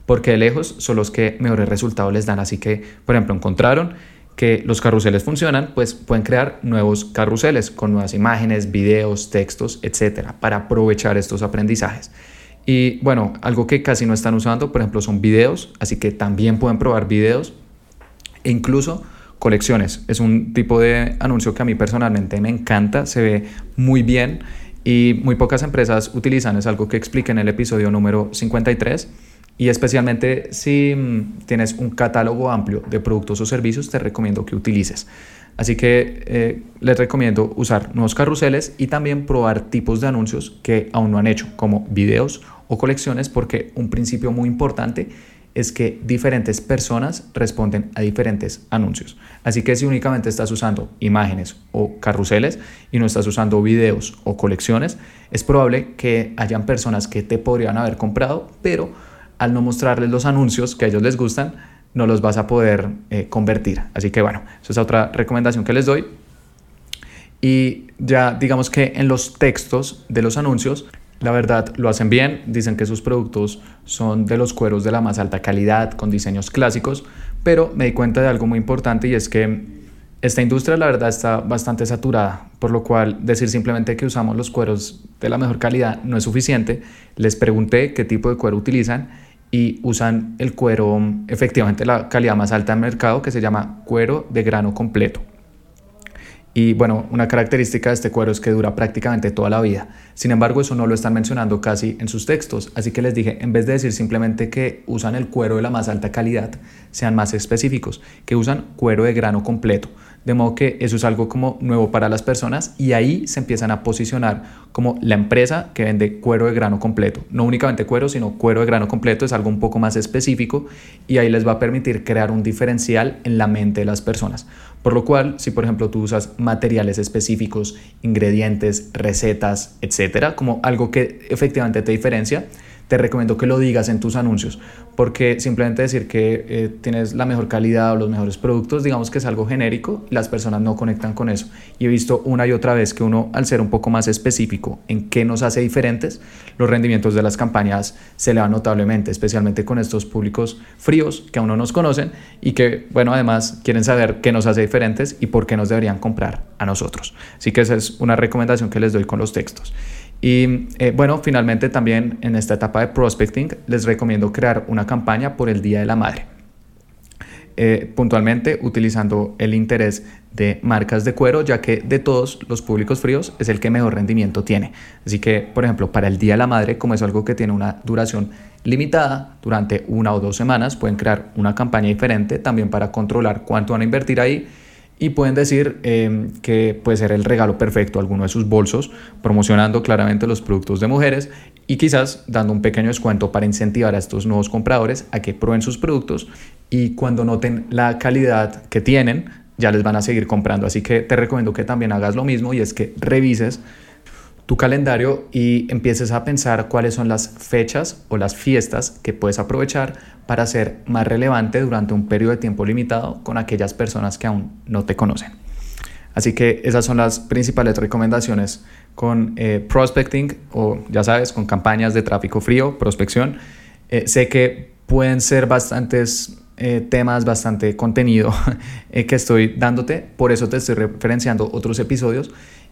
porque 0.06 0.32
de 0.32 0.38
lejos 0.38 0.76
son 0.78 0.96
los 0.96 1.10
que 1.10 1.38
mejores 1.40 1.68
resultados 1.68 2.14
les 2.14 2.26
dan. 2.26 2.40
Así 2.40 2.58
que, 2.58 2.84
por 3.06 3.16
ejemplo, 3.16 3.34
encontraron 3.34 3.94
que 4.36 4.64
los 4.66 4.80
carruseles 4.80 5.24
funcionan, 5.24 5.72
pues 5.76 5.94
pueden 5.94 6.24
crear 6.24 6.60
nuevos 6.62 7.04
carruseles 7.06 7.72
con 7.72 7.92
nuevas 7.92 8.14
imágenes, 8.14 8.72
videos, 8.72 9.32
textos, 9.32 9.80
etcétera, 9.82 10.36
para 10.40 10.56
aprovechar 10.56 11.18
estos 11.18 11.42
aprendizajes. 11.42 12.12
Y 12.72 13.00
bueno, 13.02 13.34
algo 13.42 13.66
que 13.66 13.82
casi 13.82 14.06
no 14.06 14.14
están 14.14 14.36
usando, 14.36 14.72
por 14.72 14.82
ejemplo, 14.82 15.02
son 15.02 15.22
videos, 15.22 15.74
así 15.80 15.96
que 15.98 16.12
también 16.12 16.60
pueden 16.60 16.78
probar 16.78 17.08
videos 17.08 17.52
e 18.44 18.52
incluso 18.52 19.02
colecciones. 19.40 20.06
Es 20.08 20.20
un 20.20 20.54
tipo 20.54 20.80
de 20.80 21.16
anuncio 21.20 21.56
que 21.56 21.64
a 21.64 21.66
mí 21.66 21.74
personalmente 21.74 22.40
me 22.40 22.50
encanta, 22.50 23.08
se 23.08 23.24
ve 23.24 23.46
muy 23.76 24.04
bien 24.04 24.42
y 24.84 25.20
muy 25.24 25.34
pocas 25.34 25.64
empresas 25.64 26.12
utilizan, 26.14 26.58
es 26.58 26.68
algo 26.68 26.88
que 26.88 26.96
expliqué 26.96 27.32
en 27.32 27.40
el 27.40 27.48
episodio 27.48 27.90
número 27.90 28.30
53 28.34 29.10
y 29.58 29.70
especialmente 29.70 30.50
si 30.54 30.94
mm, 30.96 31.40
tienes 31.48 31.74
un 31.74 31.90
catálogo 31.90 32.52
amplio 32.52 32.84
de 32.88 33.00
productos 33.00 33.42
o 33.42 33.48
servicios, 33.48 33.90
te 33.90 33.98
recomiendo 33.98 34.46
que 34.46 34.56
utilices. 34.56 35.08
Así 35.60 35.76
que 35.76 36.24
eh, 36.26 36.64
les 36.80 36.98
recomiendo 36.98 37.52
usar 37.58 37.94
nuevos 37.94 38.16
carruseles 38.16 38.74
y 38.78 38.88
también 38.88 39.26
probar 39.26 39.60
tipos 39.70 40.00
de 40.00 40.08
anuncios 40.08 40.58
que 40.64 40.90
aún 40.94 41.12
no 41.12 41.18
han 41.18 41.28
hecho, 41.28 41.48
como 41.58 41.86
videos 41.90 42.42
o 42.70 42.78
colecciones, 42.78 43.28
porque 43.28 43.74
un 43.76 43.90
principio 43.90 44.32
muy 44.32 44.48
importante 44.48 45.10
es 45.56 45.74
que 45.74 46.00
diferentes 46.02 46.62
personas 46.62 47.28
responden 47.34 47.92
a 47.96 48.00
diferentes 48.00 48.68
anuncios. 48.70 49.18
Así 49.44 49.62
que 49.62 49.76
si 49.76 49.86
únicamente 49.86 50.30
estás 50.30 50.50
usando 50.50 50.94
imágenes 51.02 51.58
o 51.74 52.00
carruseles 52.00 52.58
y 52.94 53.00
no 53.00 53.06
estás 53.06 53.28
usando 53.28 53.62
videos 53.62 54.18
o 54.24 54.38
colecciones, 54.38 54.98
es 55.30 55.44
probable 55.44 55.94
que 55.98 56.34
hayan 56.38 56.66
personas 56.66 57.10
que 57.10 57.22
te 57.22 57.38
podrían 57.38 57.78
haber 57.78 57.98
comprado, 57.98 58.48
pero 58.62 58.94
al 59.38 59.54
no 59.54 59.62
mostrarles 59.62 60.10
los 60.10 60.26
anuncios 60.26 60.78
que 60.78 60.86
a 60.86 60.88
ellos 60.88 61.02
les 61.02 61.18
gustan, 61.18 61.56
no 61.94 62.08
los 62.08 62.22
vas 62.22 62.38
a 62.38 62.48
poder 62.48 62.90
eh, 63.10 63.28
convertir. 63.30 63.82
Así 63.94 64.12
que 64.12 64.22
bueno, 64.22 64.44
esa 64.62 64.74
es 64.74 64.78
otra 64.78 65.12
recomendación 65.14 65.64
que 65.64 65.74
les 65.74 65.86
doy. 65.86 66.06
Y 67.42 67.88
ya 67.98 68.34
digamos 68.34 68.70
que 68.70 68.94
en 68.96 69.08
los 69.08 69.40
textos 69.40 70.06
de 70.10 70.22
los 70.22 70.38
anuncios 70.38 70.86
La 71.22 71.32
verdad, 71.32 71.74
lo 71.76 71.90
hacen 71.90 72.10
bien, 72.10 72.44
dicen 72.48 72.78
que 72.78 72.86
sus 72.86 73.02
productos 73.02 73.62
son 73.84 74.26
de 74.26 74.38
los 74.38 74.54
cueros 74.54 74.84
de 74.86 74.92
la 74.92 75.02
más 75.02 75.20
alta 75.20 75.42
calidad, 75.42 75.92
con 75.92 76.10
diseños 76.10 76.50
clásicos, 76.50 77.04
pero 77.44 77.72
me 77.76 77.86
di 77.86 77.92
cuenta 77.92 78.22
de 78.22 78.28
algo 78.28 78.48
muy 78.48 78.58
importante 78.58 79.10
y 79.10 79.16
es 79.16 79.28
que 79.28 79.80
esta 80.22 80.42
industria 80.42 80.78
la 80.78 80.86
verdad 80.86 81.10
está 81.10 81.42
bastante 81.42 81.86
saturada, 81.86 82.50
por 82.60 82.72
lo 82.72 82.84
cual 82.84 83.18
decir 83.26 83.50
simplemente 83.50 83.98
que 83.98 84.06
usamos 84.06 84.36
los 84.36 84.50
cueros 84.50 85.04
de 85.20 85.30
la 85.30 85.38
mejor 85.38 85.60
calidad 85.60 86.02
no 86.04 86.16
es 86.16 86.24
suficiente. 86.24 86.84
Les 87.18 87.36
pregunté 87.36 87.94
qué 87.94 88.06
tipo 88.06 88.30
de 88.30 88.38
cuero 88.38 88.56
utilizan 88.56 89.10
y 89.52 89.80
usan 89.84 90.36
el 90.38 90.54
cuero 90.54 91.00
efectivamente 91.28 91.86
la 91.86 92.10
calidad 92.10 92.36
más 92.36 92.52
alta 92.52 92.74
del 92.74 92.82
mercado 92.82 93.22
que 93.22 93.32
se 93.32 93.42
llama 93.42 93.82
cuero 93.86 94.28
de 94.30 94.44
grano 94.44 94.74
completo. 94.74 95.22
Y 96.54 96.74
bueno, 96.74 97.06
una 97.12 97.28
característica 97.28 97.90
de 97.90 97.94
este 97.94 98.12
cuero 98.12 98.32
es 98.32 98.40
que 98.42 98.50
dura 98.50 98.76
prácticamente 98.76 99.30
toda 99.30 99.50
la 99.50 99.62
vida. 99.62 99.90
Sin 100.16 100.32
embargo, 100.32 100.62
eso 100.62 100.74
no 100.74 100.88
lo 100.88 100.96
están 100.96 101.14
mencionando 101.14 101.62
casi 101.62 101.96
en 102.00 102.08
sus 102.08 102.26
textos. 102.26 102.72
Así 102.76 102.92
que 102.92 103.04
les 103.04 103.14
dije, 103.14 103.38
en 103.42 103.54
vez 103.54 103.68
de 103.68 103.74
decir 103.74 103.94
simplemente 103.94 104.50
que 104.50 104.84
usan 104.88 105.16
el 105.16 105.28
cuero 105.28 105.58
de 105.58 105.62
la 105.62 105.70
más 105.70 105.90
alta 105.90 106.12
calidad, 106.12 106.50
sean 106.92 107.14
más 107.14 107.34
específicos, 107.34 108.02
que 108.26 108.36
usan 108.36 108.66
cuero 108.76 109.04
de 109.04 109.14
grano 109.14 109.44
completo. 109.44 109.90
De 110.30 110.36
modo 110.36 110.54
que 110.54 110.78
eso 110.80 110.96
es 110.96 111.04
algo 111.06 111.28
como 111.28 111.58
nuevo 111.60 111.90
para 111.90 112.08
las 112.08 112.22
personas 112.22 112.76
y 112.78 112.92
ahí 112.92 113.26
se 113.26 113.40
empiezan 113.40 113.72
a 113.72 113.82
posicionar 113.82 114.44
como 114.72 115.00
la 115.02 115.16
empresa 115.16 115.72
que 115.74 115.84
vende 115.84 116.20
cuero 116.20 116.46
de 116.46 116.54
grano 116.54 116.80
completo. 116.80 117.26
No 117.32 117.46
únicamente 117.46 117.88
cuero, 117.88 118.10
sino 118.10 118.38
cuero 118.38 118.60
de 118.60 118.68
grano 118.68 118.88
completo 118.88 119.26
es 119.26 119.34
algo 119.34 119.50
un 119.50 119.60
poco 119.60 119.80
más 119.80 119.96
específico 119.96 120.68
y 121.08 121.18
ahí 121.18 121.30
les 121.30 121.48
va 121.48 121.54
a 121.54 121.58
permitir 121.58 122.04
crear 122.04 122.30
un 122.30 122.44
diferencial 122.44 123.18
en 123.24 123.40
la 123.40 123.48
mente 123.48 123.82
de 123.82 123.86
las 123.86 124.04
personas. 124.04 124.46
Por 124.84 124.94
lo 124.94 125.04
cual, 125.04 125.34
si 125.38 125.50
por 125.50 125.64
ejemplo 125.64 125.90
tú 125.90 126.04
usas 126.04 126.34
materiales 126.38 127.00
específicos, 127.00 127.78
ingredientes, 128.04 128.92
recetas, 128.94 129.80
etcétera, 129.82 130.36
como 130.36 130.60
algo 130.62 130.92
que 130.92 131.26
efectivamente 131.32 131.82
te 131.82 131.92
diferencia, 131.92 132.46
te 132.90 132.98
recomiendo 132.98 133.38
que 133.38 133.46
lo 133.46 133.60
digas 133.60 133.88
en 133.88 134.00
tus 134.00 134.16
anuncios, 134.16 134.60
porque 134.96 135.40
simplemente 135.40 135.84
decir 135.84 136.08
que 136.08 136.46
eh, 136.50 136.76
tienes 136.82 137.14
la 137.14 137.28
mejor 137.28 137.48
calidad 137.48 137.94
o 137.94 137.96
los 137.96 138.10
mejores 138.10 138.40
productos, 138.40 138.84
digamos 138.84 139.12
que 139.12 139.20
es 139.20 139.26
algo 139.26 139.46
genérico, 139.46 140.04
las 140.10 140.28
personas 140.28 140.60
no 140.62 140.76
conectan 140.76 141.14
con 141.14 141.30
eso. 141.30 141.50
Y 141.78 141.86
he 141.86 141.88
visto 141.88 142.24
una 142.26 142.48
y 142.48 142.52
otra 142.52 142.74
vez 142.74 142.96
que 142.96 143.04
uno, 143.04 143.30
al 143.32 143.46
ser 143.46 143.62
un 143.62 143.70
poco 143.70 143.92
más 143.92 144.08
específico 144.08 144.80
en 144.88 145.08
qué 145.08 145.24
nos 145.24 145.44
hace 145.44 145.62
diferentes, 145.62 146.20
los 146.58 146.68
rendimientos 146.68 147.14
de 147.14 147.22
las 147.22 147.38
campañas 147.38 147.96
se 148.16 148.32
elevan 148.32 148.50
notablemente, 148.50 149.12
especialmente 149.12 149.64
con 149.66 149.78
estos 149.78 150.08
públicos 150.08 150.60
fríos 150.80 151.26
que 151.32 151.38
aún 151.38 151.48
no 151.48 151.56
nos 151.56 151.72
conocen 151.72 152.12
y 152.42 152.54
que, 152.54 152.88
bueno, 152.90 153.14
además 153.14 153.62
quieren 153.64 153.84
saber 153.84 154.20
qué 154.22 154.32
nos 154.32 154.48
hace 154.48 154.62
diferentes 154.62 155.16
y 155.20 155.28
por 155.28 155.46
qué 155.46 155.58
nos 155.58 155.70
deberían 155.70 156.00
comprar 156.00 156.42
a 156.58 156.66
nosotros. 156.66 157.14
Así 157.38 157.52
que 157.52 157.62
esa 157.62 157.76
es 157.76 158.00
una 158.00 158.16
recomendación 158.16 158.72
que 158.72 158.80
les 158.80 158.94
doy 158.94 159.04
con 159.04 159.20
los 159.20 159.32
textos. 159.32 159.76
Y 160.22 160.68
eh, 160.80 160.92
bueno, 160.96 161.20
finalmente 161.20 161.70
también 161.70 162.18
en 162.22 162.36
esta 162.36 162.56
etapa 162.56 162.82
de 162.82 162.88
prospecting 162.88 163.56
les 163.68 163.86
recomiendo 163.86 164.34
crear 164.34 164.66
una 164.68 164.86
campaña 164.86 165.38
por 165.38 165.50
el 165.50 165.62
Día 165.62 165.80
de 165.80 165.86
la 165.86 165.96
Madre. 165.96 166.26
Eh, 167.62 167.92
puntualmente 167.94 168.58
utilizando 168.62 169.36
el 169.38 169.54
interés 169.54 170.06
de 170.32 170.60
marcas 170.62 171.04
de 171.04 171.14
cuero, 171.14 171.42
ya 171.42 171.60
que 171.60 171.78
de 171.78 172.00
todos 172.00 172.40
los 172.48 172.62
públicos 172.62 173.02
fríos 173.02 173.34
es 173.38 173.50
el 173.50 173.60
que 173.60 173.70
mejor 173.70 173.96
rendimiento 173.96 174.46
tiene. 174.46 174.72
Así 175.06 175.20
que, 175.20 175.42
por 175.42 175.66
ejemplo, 175.66 175.92
para 175.92 176.08
el 176.08 176.18
Día 176.18 176.36
de 176.36 176.38
la 176.38 176.48
Madre, 176.48 176.78
como 176.78 176.94
es 176.94 177.02
algo 177.02 177.26
que 177.26 177.36
tiene 177.36 177.52
una 177.52 177.82
duración 177.84 178.30
limitada 178.64 179.38
durante 179.42 179.84
una 179.88 180.14
o 180.14 180.22
dos 180.22 180.38
semanas, 180.38 180.78
pueden 180.78 180.96
crear 180.96 181.32
una 181.36 181.54
campaña 181.56 181.90
diferente 181.90 182.40
también 182.40 182.70
para 182.70 182.92
controlar 182.94 183.44
cuánto 183.44 183.74
van 183.74 183.82
a 183.82 183.86
invertir 183.86 184.22
ahí 184.22 184.48
y 185.00 185.12
pueden 185.12 185.34
decir 185.34 185.80
em, 185.84 186.32
que 186.42 186.80
puede 186.84 186.98
ser 186.98 187.14
el 187.14 187.24
regalo 187.24 187.58
perfecto 187.58 188.00
alguno 188.00 188.24
de 188.24 188.30
sus 188.30 188.48
bolsos, 188.48 188.92
promocionando 189.24 189.82
claramente 189.82 190.28
los 190.28 190.42
productos 190.42 190.82
de 190.82 190.88
mujeres 190.88 191.30
y 191.68 191.78
quizás 191.78 192.26
dando 192.28 192.52
un 192.52 192.62
pequeño 192.62 192.90
descuento 192.90 193.32
para 193.32 193.46
incentivar 193.46 193.96
a 193.96 193.98
estos 193.98 194.26
nuevos 194.26 194.50
compradores 194.50 195.08
a 195.12 195.22
que 195.22 195.34
prueben 195.34 195.62
sus 195.62 195.78
productos 195.78 196.28
y 196.70 196.96
cuando 196.96 197.24
noten 197.24 197.66
la 197.70 197.98
calidad 197.98 198.64
que 198.66 198.82
tienen, 198.82 199.30
ya 199.58 199.72
les 199.72 199.84
van 199.84 199.96
a 199.96 200.02
seguir 200.02 200.28
comprando. 200.28 200.68
Así 200.68 200.82
que 200.82 201.02
te 201.02 201.16
recomiendo 201.16 201.54
que 201.54 201.64
también 201.64 201.92
hagas 201.92 202.16
lo 202.16 202.24
mismo 202.24 202.54
y 202.54 202.60
es 202.60 202.74
que 202.74 202.94
revises 202.98 203.62
tu 204.50 204.58
calendario 204.58 205.28
y 205.32 205.72
empieces 205.72 206.10
a 206.10 206.24
pensar 206.24 206.70
cuáles 206.70 206.96
son 206.96 207.08
las 207.08 207.30
fechas 207.38 208.04
o 208.10 208.18
las 208.18 208.36
fiestas 208.36 209.00
que 209.04 209.14
puedes 209.14 209.38
aprovechar 209.38 209.94
para 210.26 210.44
ser 210.48 210.78
más 210.88 211.06
relevante 211.06 211.62
durante 211.62 211.94
un 211.94 212.08
periodo 212.08 212.32
de 212.32 212.38
tiempo 212.38 212.66
limitado 212.66 213.22
con 213.22 213.38
aquellas 213.38 213.76
personas 213.76 214.18
que 214.18 214.26
aún 214.26 214.60
no 214.66 214.86
te 214.86 214.96
conocen. 214.96 215.34
Así 216.16 216.34
que 216.34 216.64
esas 216.66 216.84
son 216.84 216.98
las 216.98 217.20
principales 217.20 217.78
recomendaciones 217.78 218.66
con 218.96 219.34
eh, 219.36 219.64
prospecting 219.70 220.36
o 220.52 220.80
ya 220.90 221.04
sabes, 221.04 221.32
con 221.32 221.46
campañas 221.46 221.94
de 221.94 222.02
tráfico 222.02 222.42
frío, 222.42 222.80
prospección. 222.80 223.38
Eh, 223.90 224.08
sé 224.08 224.30
que 224.30 224.72
pueden 224.88 225.22
ser 225.22 225.46
bastantes 225.46 226.40
eh, 226.58 226.82
temas, 226.82 227.24
bastante 227.24 227.76
contenido 227.76 228.34
que 228.92 229.16
estoy 229.16 229.50
dándote, 229.56 230.04
por 230.18 230.32
eso 230.32 230.50
te 230.50 230.58
estoy 230.58 230.74
referenciando 230.74 231.48
otros 231.54 231.78
episodios 231.78 232.32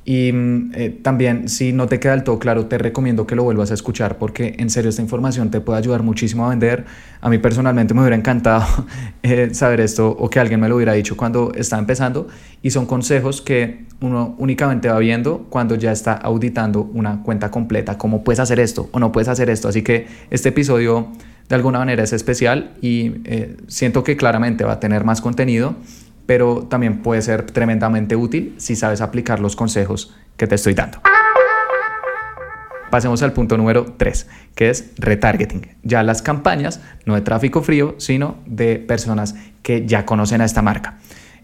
y 0.10 0.32
mm, 0.32 0.72
eh, 0.74 1.00
también, 1.02 1.50
si 1.50 1.74
no 1.74 1.88
te 1.88 2.00
queda 2.00 2.14
del 2.14 2.24
todo 2.24 2.40
claro, 2.40 2.68
te 2.68 2.78
recomiendo 2.78 3.28
que 3.28 3.36
lo 3.36 3.44
vuelvas 3.44 3.72
a 3.72 3.74
escuchar 3.74 4.18
porque 4.18 4.56
en 4.58 4.70
serio 4.70 4.90
esta 4.90 5.02
información 5.02 5.52
te 5.52 5.60
puede 5.60 5.80
ayudar 5.80 6.02
muchísimo 6.02 6.46
a 6.46 6.50
vender. 6.50 6.86
A 7.20 7.30
mí 7.30 7.40
personalmente 7.40 7.94
me 7.94 8.00
hubiera 8.00 8.16
encantado 8.16 8.66
eh, 9.24 9.50
saber 9.52 9.82
esto 9.82 10.10
o 10.10 10.30
que 10.30 10.40
alguien 10.40 10.62
me 10.62 10.70
lo 10.70 10.78
hubiera 10.78 10.94
dicho 10.94 11.18
cuando 11.18 11.52
estaba 11.56 11.82
empezando. 11.82 12.30
Y 12.62 12.72
son 12.72 12.86
consejos 12.86 13.42
que 13.42 13.86
uno 14.00 14.34
únicamente 14.38 14.88
va 14.88 14.98
viendo 14.98 15.46
cuando 15.50 15.76
ya 15.76 15.92
está 15.92 16.14
auditando 16.14 16.90
una 16.94 17.22
cuenta 17.22 17.52
completa. 17.52 17.98
¿Cómo 17.98 18.24
puedes 18.24 18.40
hacer 18.40 18.62
esto 18.62 18.88
o 18.94 19.00
no 19.02 19.12
puedes 19.12 19.28
hacer 19.28 19.50
esto? 19.50 19.68
Así 19.68 19.82
que 19.82 20.08
este 20.30 20.50
episodio 20.50 21.10
de 21.50 21.56
alguna 21.56 21.80
manera 21.80 22.04
es 22.04 22.14
especial 22.14 22.72
y 22.82 23.16
eh, 23.26 23.58
siento 23.68 24.06
que 24.06 24.16
claramente 24.16 24.64
va 24.64 24.74
a 24.74 24.80
tener 24.80 25.04
más 25.04 25.20
contenido 25.20 25.76
pero 26.28 26.68
también 26.70 27.02
puede 27.02 27.24
ser 27.24 27.44
tremendamente 27.44 28.16
útil 28.16 28.54
si 28.58 28.76
sabes 28.76 29.02
aplicar 29.02 29.40
los 29.40 29.56
consejos 29.56 30.14
que 30.36 30.46
te 30.46 30.54
estoy 30.54 30.76
dando. 30.76 31.02
Pasemos 32.92 33.24
al 33.24 33.34
punto 33.34 33.58
número 33.58 33.96
3, 33.98 34.28
que 34.56 34.70
es 34.70 34.92
retargeting. 34.98 35.68
Ya 35.84 36.04
las 36.04 36.22
campañas, 36.22 36.80
no 37.06 37.16
de 37.16 37.22
tráfico 37.22 37.62
frío, 37.62 37.96
sino 37.98 38.38
de 38.46 38.78
personas 38.78 39.36
que 39.62 39.86
ya 39.86 40.06
conocen 40.06 40.42
a 40.42 40.46
esta 40.46 40.62
marca. 40.62 41.00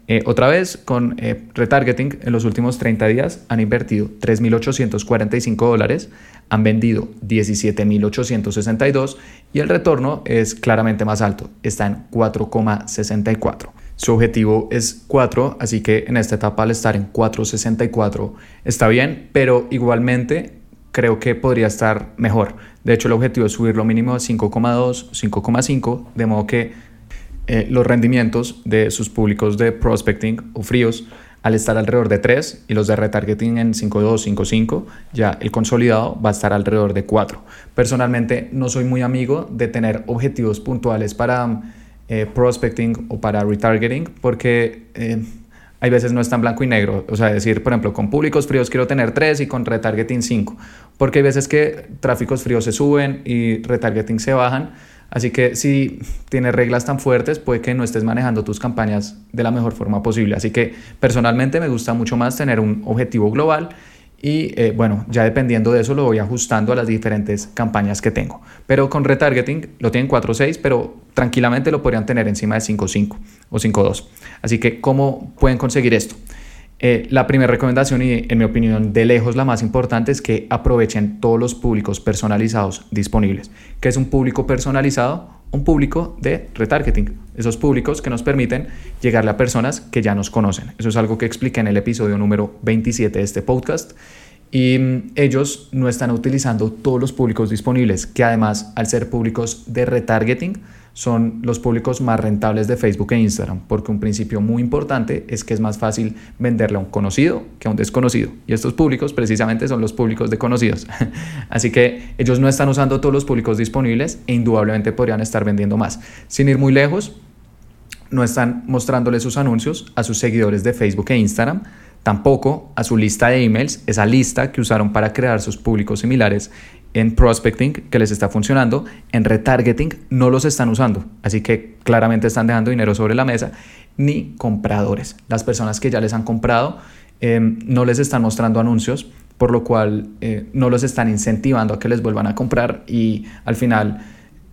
Eh, 0.06 0.22
otra 0.26 0.48
vez, 0.48 0.76
con 0.76 1.16
eh, 1.18 1.48
retargeting, 1.54 2.18
en 2.22 2.32
los 2.32 2.44
últimos 2.44 2.78
30 2.78 3.06
días 3.06 3.44
han 3.48 3.60
invertido 3.60 4.08
3.845 4.20 5.56
dólares, 5.56 6.10
han 6.50 6.62
vendido 6.62 7.08
17.862 7.26 9.16
y 9.52 9.60
el 9.60 9.68
retorno 9.68 10.22
es 10.26 10.54
claramente 10.54 11.06
más 11.06 11.22
alto, 11.22 11.50
está 11.62 11.86
en 11.86 12.10
4,64. 12.10 13.70
Su 13.96 14.14
objetivo 14.14 14.68
es 14.72 15.04
4, 15.06 15.56
así 15.60 15.80
que 15.80 16.04
en 16.08 16.16
esta 16.16 16.34
etapa 16.34 16.64
al 16.64 16.70
estar 16.70 16.96
en 16.96 17.12
4.64 17.12 18.32
está 18.64 18.88
bien, 18.88 19.28
pero 19.32 19.66
igualmente 19.70 20.54
creo 20.90 21.20
que 21.20 21.34
podría 21.34 21.66
estar 21.66 22.12
mejor. 22.16 22.54
De 22.82 22.92
hecho, 22.92 23.08
el 23.08 23.12
objetivo 23.12 23.46
es 23.46 23.52
subirlo 23.52 23.84
mínimo 23.84 24.14
a 24.14 24.18
5,2, 24.18 25.10
5,5, 25.10 26.06
de 26.14 26.26
modo 26.26 26.46
que 26.46 26.72
eh, 27.46 27.66
los 27.68 27.86
rendimientos 27.86 28.62
de 28.64 28.90
sus 28.90 29.10
públicos 29.10 29.58
de 29.58 29.72
prospecting 29.72 30.52
o 30.54 30.62
fríos 30.62 31.06
al 31.42 31.54
estar 31.54 31.76
alrededor 31.76 32.08
de 32.08 32.18
3 32.18 32.64
y 32.68 32.74
los 32.74 32.86
de 32.86 32.96
retargeting 32.96 33.58
en 33.58 33.74
5.2, 33.74 34.34
5.5, 34.34 34.84
ya 35.12 35.38
el 35.40 35.50
consolidado 35.50 36.18
va 36.24 36.30
a 36.30 36.32
estar 36.32 36.54
alrededor 36.54 36.94
de 36.94 37.04
4. 37.04 37.42
Personalmente 37.74 38.48
no 38.50 38.70
soy 38.70 38.84
muy 38.84 39.02
amigo 39.02 39.46
de 39.50 39.68
tener 39.68 40.04
objetivos 40.06 40.58
puntuales 40.58 41.12
para 41.12 41.60
eh, 42.08 42.26
prospecting 42.26 43.06
o 43.08 43.20
para 43.20 43.42
retargeting, 43.44 44.04
porque 44.20 44.88
eh, 44.94 45.22
hay 45.80 45.90
veces 45.90 46.12
no 46.12 46.20
es 46.20 46.28
tan 46.28 46.40
blanco 46.40 46.64
y 46.64 46.66
negro. 46.66 47.04
O 47.08 47.16
sea, 47.16 47.32
decir, 47.32 47.62
por 47.62 47.72
ejemplo, 47.72 47.92
con 47.92 48.10
públicos 48.10 48.46
fríos 48.46 48.70
quiero 48.70 48.86
tener 48.86 49.12
3 49.12 49.40
y 49.40 49.46
con 49.46 49.64
retargeting 49.64 50.22
5, 50.22 50.56
porque 50.96 51.20
hay 51.20 51.22
veces 51.22 51.48
que 51.48 51.88
tráficos 52.00 52.42
fríos 52.42 52.64
se 52.64 52.72
suben 52.72 53.22
y 53.24 53.62
retargeting 53.62 54.18
se 54.18 54.32
bajan. 54.32 54.72
Así 55.10 55.30
que 55.30 55.54
si 55.56 56.00
tienes 56.28 56.54
reglas 56.54 56.84
tan 56.84 56.98
fuertes, 56.98 57.38
puede 57.38 57.60
que 57.60 57.74
no 57.74 57.84
estés 57.84 58.02
manejando 58.02 58.44
tus 58.44 58.58
campañas 58.58 59.18
de 59.32 59.42
la 59.42 59.50
mejor 59.50 59.72
forma 59.72 60.02
posible. 60.02 60.34
Así 60.34 60.50
que 60.50 60.74
personalmente 60.98 61.60
me 61.60 61.68
gusta 61.68 61.94
mucho 61.94 62.16
más 62.16 62.36
tener 62.36 62.60
un 62.60 62.82
objetivo 62.84 63.30
global 63.30 63.68
y 64.24 64.54
eh, 64.56 64.72
bueno, 64.74 65.04
ya 65.10 65.22
dependiendo 65.22 65.70
de 65.70 65.82
eso 65.82 65.92
lo 65.92 66.04
voy 66.04 66.18
ajustando 66.18 66.72
a 66.72 66.76
las 66.76 66.86
diferentes 66.86 67.46
campañas 67.52 68.00
que 68.00 68.10
tengo. 68.10 68.40
Pero 68.66 68.88
con 68.88 69.04
retargeting 69.04 69.72
lo 69.80 69.90
tienen 69.90 70.10
4.6, 70.10 70.60
pero 70.62 70.96
tranquilamente 71.12 71.70
lo 71.70 71.82
podrían 71.82 72.06
tener 72.06 72.26
encima 72.26 72.54
de 72.54 72.62
5.5 72.62 73.18
o 73.50 73.56
5.2. 73.58 74.06
Así 74.40 74.58
que, 74.58 74.80
¿cómo 74.80 75.34
pueden 75.38 75.58
conseguir 75.58 75.92
esto? 75.92 76.14
Eh, 76.78 77.06
la 77.10 77.26
primera 77.26 77.50
recomendación 77.50 78.00
y 78.00 78.24
en 78.26 78.38
mi 78.38 78.44
opinión 78.44 78.94
de 78.94 79.04
lejos 79.04 79.36
la 79.36 79.44
más 79.44 79.60
importante 79.60 80.10
es 80.10 80.22
que 80.22 80.46
aprovechen 80.48 81.20
todos 81.20 81.38
los 81.38 81.54
públicos 81.54 82.00
personalizados 82.00 82.86
disponibles. 82.90 83.50
¿Qué 83.80 83.90
es 83.90 83.98
un 83.98 84.06
público 84.06 84.46
personalizado? 84.46 85.28
Un 85.54 85.62
público 85.62 86.16
de 86.20 86.48
retargeting. 86.54 87.16
Esos 87.36 87.56
públicos 87.56 88.02
que 88.02 88.10
nos 88.10 88.24
permiten 88.24 88.66
llegarle 89.00 89.30
a 89.30 89.36
personas 89.36 89.80
que 89.80 90.02
ya 90.02 90.12
nos 90.16 90.28
conocen. 90.28 90.72
Eso 90.78 90.88
es 90.88 90.96
algo 90.96 91.16
que 91.16 91.26
expliqué 91.26 91.60
en 91.60 91.68
el 91.68 91.76
episodio 91.76 92.18
número 92.18 92.56
27 92.62 93.20
de 93.20 93.24
este 93.24 93.40
podcast. 93.40 93.92
y 94.50 94.78
mm, 94.80 95.12
ellos 95.14 95.68
no 95.70 95.88
están 95.88 96.10
utilizando 96.10 96.72
todos 96.72 97.00
los 97.00 97.12
públicos 97.12 97.50
disponibles, 97.50 98.06
que 98.08 98.24
además 98.24 98.72
al 98.74 98.88
ser 98.88 99.08
públicos 99.10 99.62
de 99.68 99.86
retargeting, 99.86 100.60
son 100.94 101.40
los 101.42 101.58
públicos 101.58 102.00
más 102.00 102.20
rentables 102.20 102.68
de 102.68 102.76
Facebook 102.76 103.12
e 103.12 103.18
Instagram, 103.18 103.60
porque 103.66 103.90
un 103.90 103.98
principio 103.98 104.40
muy 104.40 104.62
importante 104.62 105.26
es 105.28 105.42
que 105.42 105.52
es 105.52 105.58
más 105.58 105.76
fácil 105.76 106.14
venderle 106.38 106.76
a 106.76 106.80
un 106.80 106.86
conocido 106.86 107.42
que 107.58 107.66
a 107.66 107.72
un 107.72 107.76
desconocido. 107.76 108.30
Y 108.46 108.52
estos 108.52 108.74
públicos 108.74 109.12
precisamente 109.12 109.66
son 109.66 109.80
los 109.80 109.92
públicos 109.92 110.30
de 110.30 110.38
conocidos. 110.38 110.86
Así 111.50 111.72
que 111.72 112.14
ellos 112.16 112.38
no 112.38 112.48
están 112.48 112.68
usando 112.68 113.00
todos 113.00 113.12
los 113.12 113.24
públicos 113.24 113.58
disponibles 113.58 114.20
e 114.28 114.34
indudablemente 114.34 114.92
podrían 114.92 115.20
estar 115.20 115.44
vendiendo 115.44 115.76
más. 115.76 115.98
Sin 116.28 116.48
ir 116.48 116.58
muy 116.58 116.72
lejos, 116.72 117.16
no 118.10 118.22
están 118.22 118.62
mostrándole 118.68 119.18
sus 119.18 119.36
anuncios 119.36 119.92
a 119.96 120.04
sus 120.04 120.18
seguidores 120.18 120.62
de 120.62 120.74
Facebook 120.74 121.06
e 121.10 121.18
Instagram, 121.18 121.64
tampoco 122.04 122.72
a 122.76 122.84
su 122.84 122.96
lista 122.96 123.28
de 123.28 123.42
emails, 123.42 123.82
esa 123.88 124.06
lista 124.06 124.52
que 124.52 124.60
usaron 124.60 124.92
para 124.92 125.12
crear 125.12 125.40
sus 125.40 125.56
públicos 125.56 126.00
similares 126.00 126.52
en 126.94 127.14
prospecting 127.14 127.72
que 127.72 127.98
les 127.98 128.10
está 128.10 128.28
funcionando, 128.28 128.84
en 129.12 129.24
retargeting 129.24 129.94
no 130.10 130.30
los 130.30 130.44
están 130.44 130.68
usando, 130.68 131.04
así 131.22 131.42
que 131.42 131.76
claramente 131.82 132.28
están 132.28 132.46
dejando 132.46 132.70
dinero 132.70 132.94
sobre 132.94 133.14
la 133.14 133.24
mesa, 133.24 133.52
ni 133.96 134.34
compradores. 134.38 135.16
Las 135.28 135.44
personas 135.44 135.80
que 135.80 135.90
ya 135.90 136.00
les 136.00 136.12
han 136.12 136.22
comprado 136.22 136.78
em, 137.20 137.58
no 137.66 137.84
les 137.84 137.98
están 137.98 138.22
mostrando 138.22 138.60
anuncios, 138.60 139.10
por 139.38 139.50
lo 139.50 139.64
cual 139.64 140.08
eh, 140.20 140.46
no 140.52 140.70
los 140.70 140.84
están 140.84 141.08
incentivando 141.08 141.74
a 141.74 141.78
que 141.78 141.88
les 141.88 142.00
vuelvan 142.00 142.28
a 142.28 142.34
comprar 142.34 142.84
y 142.86 143.26
al 143.44 143.56
final 143.56 143.98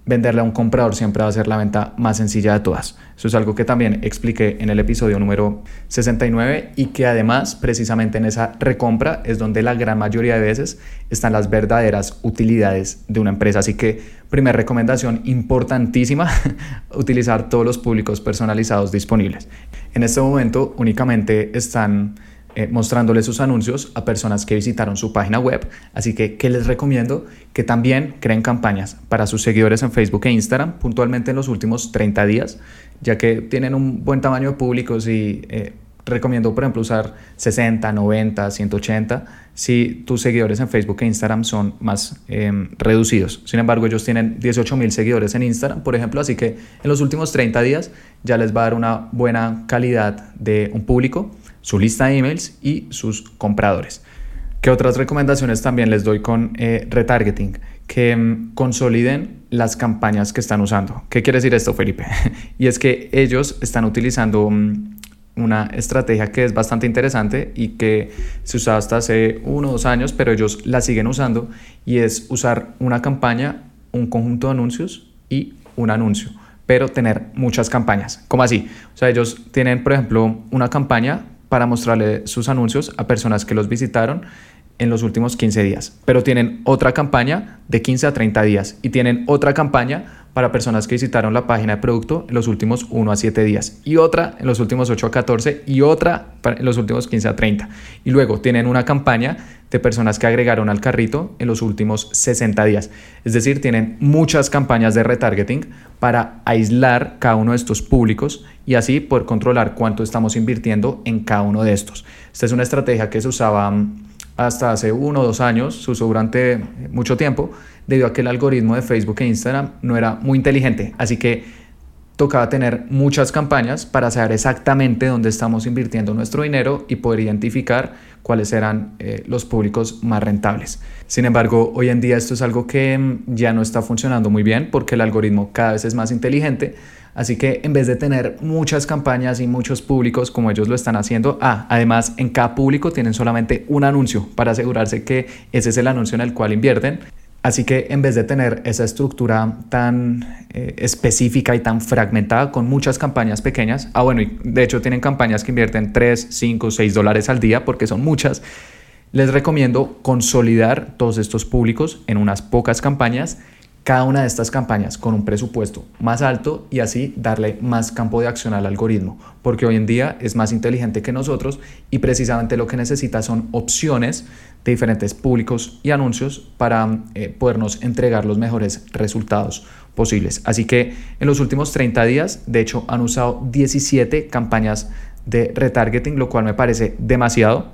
venderle 0.06 0.42
a 0.42 0.44
un 0.44 0.52
comprador 0.52 0.96
siempre 0.96 1.24
va 1.24 1.30
a 1.30 1.32
ser 1.32 1.48
la 1.48 1.58
venta 1.58 1.94
más 1.98 2.18
sencilla 2.18 2.54
de 2.54 2.60
todas. 2.62 2.98
Eso 3.16 3.28
es 3.28 3.36
algo 3.36 3.54
que 3.54 3.66
también 3.66 4.00
expliqué 4.04 4.58
en 4.60 4.70
el 4.70 4.80
episodio 4.80 5.20
número 5.20 5.64
69 5.90 6.72
y 6.76 6.88
que 6.88 7.06
además 7.06 7.56
precisamente 7.56 8.18
en 8.18 8.26
esa 8.26 8.54
recompra 8.60 9.22
es 9.26 9.38
donde 9.38 9.62
la 9.62 9.76
gran 9.76 10.00
mayoría 10.00 10.36
de 10.36 10.42
veces 10.42 10.80
están 11.10 11.34
las 11.34 11.50
verdaderas 11.50 12.20
utilidades 12.24 13.04
de 13.08 13.20
una 13.20 13.30
empresa. 13.30 13.60
Así 13.60 13.76
que 13.76 14.02
primera 14.30 14.58
recomendación 14.58 15.22
importantísima, 15.26 16.30
utilizar 16.96 17.50
todos 17.50 17.66
los 17.66 17.78
públicos 17.78 18.22
personalizados 18.22 18.92
disponibles. 18.92 19.48
En 19.94 20.04
este 20.04 20.22
momento 20.22 20.74
únicamente 20.78 21.56
están 21.56 22.16
eh, 22.56 22.68
mostrándole 22.68 23.24
sus 23.24 23.40
anuncios 23.40 23.92
a 23.96 24.06
personas 24.06 24.46
que 24.46 24.56
visitaron 24.56 24.98
su 24.98 25.14
página 25.14 25.40
web. 25.40 25.68
Así 25.94 26.14
que, 26.14 26.36
¿qué 26.38 26.50
les 26.50 26.68
recomiendo? 26.68 27.26
Que 27.54 27.64
también 27.64 28.16
creen 28.20 28.42
campañas 28.42 28.98
para 29.10 29.28
sus 29.28 29.42
seguidores 29.42 29.84
en 29.84 29.92
Facebook 29.92 30.26
e 30.26 30.32
Instagram, 30.32 30.80
puntualmente 30.80 31.32
en 31.32 31.38
los 31.38 31.48
últimos 31.48 31.92
30 31.92 32.26
días, 32.26 32.60
ya 33.02 33.18
que 33.18 33.42
tienen 33.42 33.76
un 33.76 34.04
buen 34.04 34.22
tamaño 34.22 34.52
de 34.52 34.58
públicos 34.58 35.08
y 35.08 35.44
eh, 35.50 35.74
recomiendo, 36.06 36.54
por 36.54 36.64
ejemplo, 36.64 36.82
usar 36.82 37.16
60, 37.38 37.92
90, 37.92 38.52
180 38.52 39.26
si 39.54 40.04
tus 40.06 40.22
seguidores 40.22 40.60
en 40.60 40.70
Facebook 40.70 40.98
e 41.02 41.06
Instagram 41.06 41.44
son 41.44 41.76
más 41.80 42.22
em, 42.28 42.70
reducidos. 42.78 43.42
Sin 43.46 43.60
embargo, 43.60 43.86
ellos 43.86 44.04
tienen 44.04 44.40
18 44.40 44.78
mil 44.78 44.92
seguidores 44.92 45.36
en 45.36 45.44
Instagram, 45.44 45.84
por 45.84 45.96
ejemplo, 45.96 46.22
así 46.22 46.36
que 46.36 46.58
en 46.84 46.90
los 46.90 47.02
últimos 47.02 47.32
30 47.32 47.62
días 47.62 47.92
ya 48.24 48.38
les 48.38 48.56
va 48.56 48.62
a 48.62 48.64
dar 48.66 48.74
una 48.74 49.10
buena 49.12 49.66
calidad 49.68 50.34
de 50.36 50.72
un 50.74 50.86
público 50.86 51.32
su 51.62 51.80
lista 51.80 52.08
de 52.08 52.18
emails 52.18 52.58
y 52.62 52.88
sus 52.90 53.22
compradores. 53.22 54.04
¿Qué 54.62 54.70
otras 54.70 54.96
recomendaciones 54.96 55.64
también 55.64 55.90
les 55.90 56.04
doy 56.04 56.22
con 56.22 56.54
eh, 56.58 56.88
retargeting? 56.88 57.58
Que 57.88 58.16
mm, 58.16 58.54
consoliden 58.54 59.42
las 59.50 59.76
campañas 59.76 60.34
que 60.34 60.40
están 60.40 60.62
usando. 60.62 61.04
¿Qué 61.10 61.24
quiere 61.24 61.38
decir 61.38 61.56
esto, 61.56 61.74
Felipe? 61.74 62.06
y 62.60 62.68
es 62.68 62.78
que 62.78 63.10
ellos 63.12 63.58
están 63.62 63.86
utilizando 63.86 64.50
mm, 64.52 64.98
una 65.36 65.66
estrategia 65.74 66.32
que 66.32 66.44
es 66.44 66.54
bastante 66.54 66.86
interesante 66.86 67.52
y 67.56 67.70
que 67.70 68.12
se 68.44 68.58
usaba 68.58 68.78
hasta 68.78 68.98
hace 68.98 69.42
uno 69.46 69.70
o 69.70 69.72
dos 69.72 69.88
años, 69.88 70.14
pero 70.14 70.32
ellos 70.32 70.66
la 70.66 70.82
siguen 70.82 71.08
usando 71.08 71.50
y 71.84 71.98
es 71.98 72.28
usar 72.30 72.76
una 72.78 73.02
campaña, 73.02 73.64
un 73.92 74.08
conjunto 74.08 74.48
de 74.48 74.52
anuncios 74.52 75.12
y 75.28 75.56
un 75.76 75.90
anuncio, 75.90 76.30
pero 76.68 76.88
tener 76.88 77.24
muchas 77.34 77.70
campañas. 77.70 78.24
¿Cómo 78.28 78.44
así? 78.44 78.68
O 78.94 78.98
sea, 78.98 79.10
ellos 79.10 79.42
tienen, 79.52 79.84
por 79.84 79.94
ejemplo, 79.94 80.38
una 80.52 80.70
campaña 80.70 81.24
para 81.52 81.66
mostrarle 81.66 82.26
sus 82.28 82.48
anuncios 82.48 82.94
a 82.96 83.08
personas 83.08 83.44
que 83.44 83.54
los 83.54 83.68
visitaron 83.68 84.22
en 84.80 84.90
los 84.90 85.04
últimos 85.04 85.36
15 85.36 85.64
días. 85.64 86.00
Pero 86.06 86.24
tienen 86.24 86.62
otra 86.64 86.94
campaña 86.94 87.60
de 87.68 87.82
15 87.82 88.08
a 88.08 88.14
30 88.14 88.42
días 88.44 88.80
y 88.82 88.92
tienen 88.92 89.26
otra 89.28 89.54
campaña 89.54 90.21
para 90.34 90.52
personas 90.52 90.88
que 90.88 90.96
visitaron 90.96 91.34
la 91.34 91.48
página 91.48 91.76
de 91.76 91.82
producto 91.82 92.26
en 92.30 92.36
los 92.36 92.48
últimos 92.48 92.88
1 92.90 93.12
a 93.12 93.16
7 93.16 93.44
días 93.44 93.82
y 93.84 93.98
otra 93.98 94.36
en 94.40 94.48
los 94.48 94.60
últimos 94.60 94.90
8 94.90 95.08
a 95.08 95.12
14 95.12 95.64
y 95.66 95.82
otra 95.82 96.36
en 96.44 96.66
los 96.66 96.78
últimos 96.78 97.08
15 97.08 97.28
a 97.28 97.36
30. 97.36 97.70
Y 98.06 98.12
luego 98.12 98.40
tienen 98.40 98.68
una 98.68 98.86
campaña 98.86 99.38
de 99.70 99.80
personas 99.80 100.20
que 100.20 100.28
agregaron 100.28 100.70
al 100.70 100.82
carrito 100.82 101.36
en 101.40 101.48
los 101.48 101.62
últimos 101.62 102.10
60 102.12 102.64
días. 102.66 102.90
Es 103.24 103.34
decir, 103.34 103.62
tienen 103.62 103.98
muchas 104.00 104.50
campañas 104.50 104.94
de 104.94 105.04
retargeting 105.04 105.68
para 106.00 106.42
aislar 106.46 107.18
cada 107.20 107.36
uno 107.36 107.52
de 107.52 107.58
estos 107.58 107.82
públicos 107.82 108.46
y 108.66 108.76
así 108.76 109.00
poder 109.00 109.26
controlar 109.26 109.76
cuánto 109.76 110.04
estamos 110.04 110.36
invirtiendo 110.36 111.02
en 111.06 111.22
cada 111.22 111.42
uno 111.42 111.64
de 111.64 111.74
estos. 111.74 112.06
Esta 112.34 112.46
es 112.46 112.52
una 112.52 112.64
estrategia 112.64 113.10
que 113.10 113.22
se 113.22 113.28
usaba 113.30 113.72
mm, 113.72 114.04
hasta 114.38 114.72
hace 114.72 114.92
uno 114.92 115.22
o 115.22 115.24
dos 115.24 115.42
años, 115.42 115.84
se 115.84 115.92
usó 115.92 116.06
durante 116.06 116.62
mucho 116.92 117.18
tiempo, 117.18 117.52
debido 117.92 118.08
a 118.08 118.14
que 118.14 118.22
el 118.22 118.28
algoritmo 118.28 118.76
de 118.76 118.82
Facebook 118.82 119.18
e 119.20 119.28
Instagram 119.28 119.72
no 119.82 119.98
era 119.98 120.16
muy 120.16 120.38
inteligente. 120.38 120.94
Así 120.98 121.18
que 121.18 121.44
tocaba 122.16 122.50
tener 122.50 122.86
muchas 122.90 123.32
campañas 123.32 123.86
para 123.86 124.12
saber 124.12 124.32
exactamente 124.32 125.08
dónde 125.08 125.28
estamos 125.28 125.66
invirtiendo 125.66 126.14
nuestro 126.14 126.44
dinero 126.44 126.86
y 126.88 126.98
poder 126.98 127.20
identificar 127.20 127.94
cuáles 128.22 128.54
eran 128.54 128.94
eh, 129.00 129.24
los 129.28 129.44
públicos 129.44 130.04
más 130.04 130.24
rentables. 130.24 130.82
Sin 131.08 131.26
embargo, 131.26 131.74
hoy 131.76 131.90
en 131.90 132.00
día 132.00 132.16
esto 132.16 132.34
es 132.34 132.42
algo 132.42 132.66
que 132.66 132.98
mm, 132.98 133.36
ya 133.36 133.54
no 133.54 133.62
está 133.62 133.82
funcionando 133.82 134.30
muy 134.30 134.44
bien 134.44 134.70
porque 134.72 134.96
el 134.96 135.02
algoritmo 135.02 135.50
cada 135.52 135.74
vez 135.74 135.84
es 135.84 135.94
más 135.94 136.12
inteligente. 136.12 136.76
Así 137.14 137.36
que 137.36 137.60
en 137.64 137.74
vez 137.74 137.88
de 137.88 137.98
tener 137.98 138.38
muchas 138.42 138.86
campañas 138.86 139.42
y 139.42 139.48
muchos 139.48 139.82
públicos 139.82 140.32
como 140.32 140.50
ellos 140.50 140.70
lo 140.70 140.76
están 140.76 140.96
haciendo, 140.96 141.38
ah, 141.42 141.66
además 141.68 142.14
en 142.18 142.30
cada 142.30 142.56
público 142.56 142.92
tienen 142.92 143.14
solamente 143.14 143.66
un 143.68 143.84
anuncio 143.84 144.30
para 144.36 144.52
asegurarse 144.52 145.04
que 145.04 145.28
ese 145.52 145.70
es 145.72 145.78
el 145.78 145.88
anuncio 145.88 146.16
en 146.16 146.22
el 146.22 146.34
cual 146.34 146.54
invierten. 146.54 147.00
Así 147.44 147.64
que 147.64 147.88
en 147.90 148.04
vez 148.04 148.14
de 148.14 148.24
tener 148.24 148.62
esa 148.66 148.84
estructura 148.84 149.58
tan 149.70 150.46
eh, 150.54 150.76
específica 150.78 151.56
y 151.56 151.60
tan 151.60 151.82
fragmentada 151.82 152.52
con 152.52 152.68
muchas 152.68 153.00
campañas 153.00 153.42
pequeñas, 153.42 153.90
ah 153.94 154.04
bueno, 154.04 154.22
y 154.22 154.38
de 154.44 154.64
hecho 154.64 154.82
tienen 154.82 155.00
campañas 155.00 155.44
que 155.44 155.52
invierten 155.52 155.92
3, 155.92 156.28
5, 156.30 156.70
6 156.70 156.94
dólares 156.94 157.30
al 157.30 157.40
día 157.40 157.66
porque 157.66 157.88
son 157.88 158.04
muchas, 158.04 158.44
les 159.12 159.34
recomiendo 159.34 160.00
consolidar 160.04 160.94
todos 160.98 161.18
estos 161.18 161.44
públicos 161.44 162.04
en 162.06 162.18
unas 162.18 162.44
pocas 162.44 162.80
campañas 162.80 163.40
cada 163.84 164.04
una 164.04 164.22
de 164.22 164.28
estas 164.28 164.52
campañas 164.52 164.98
con 165.00 165.16
un 165.16 165.26
presupuesto 165.26 165.86
más 166.00 166.22
alto 166.22 166.68
y 166.70 166.82
así 166.82 167.16
darle 167.18 167.58
más 167.62 167.92
campo 167.92 168.22
de 168.22 168.28
acción 168.28 168.54
al 168.54 168.68
algoritmo, 168.68 169.18
porque 169.42 169.66
hoy 169.66 169.76
en 169.76 169.88
día 169.88 170.18
es 170.22 170.36
más 170.36 170.52
inteligente 170.52 171.02
que 171.02 171.12
nosotros 171.12 171.60
y 171.90 171.98
precisamente 171.98 172.58
lo 172.58 172.68
que 172.68 172.78
necesita 172.78 173.24
son 173.24 173.48
opciones 173.52 174.26
de 174.64 174.72
diferentes 174.72 175.14
públicos 175.14 175.80
y 175.84 175.92
anuncios 175.92 176.52
para 176.58 177.00
eh, 177.16 177.30
podernos 177.30 177.82
entregar 177.82 178.26
los 178.26 178.38
mejores 178.38 178.86
resultados 178.92 179.66
posibles. 179.96 180.42
Así 180.46 180.66
que 180.66 180.94
en 181.20 181.28
los 181.28 181.40
últimos 181.40 181.72
30 181.72 182.04
días, 182.06 182.44
de 182.48 182.60
hecho, 182.60 182.86
han 182.88 183.02
usado 183.02 183.48
17 183.52 184.28
campañas 184.28 184.90
de 185.26 185.52
retargeting, 185.54 186.18
lo 186.18 186.30
cual 186.30 186.46
me 186.46 186.54
parece 186.54 186.96
demasiado 187.00 187.74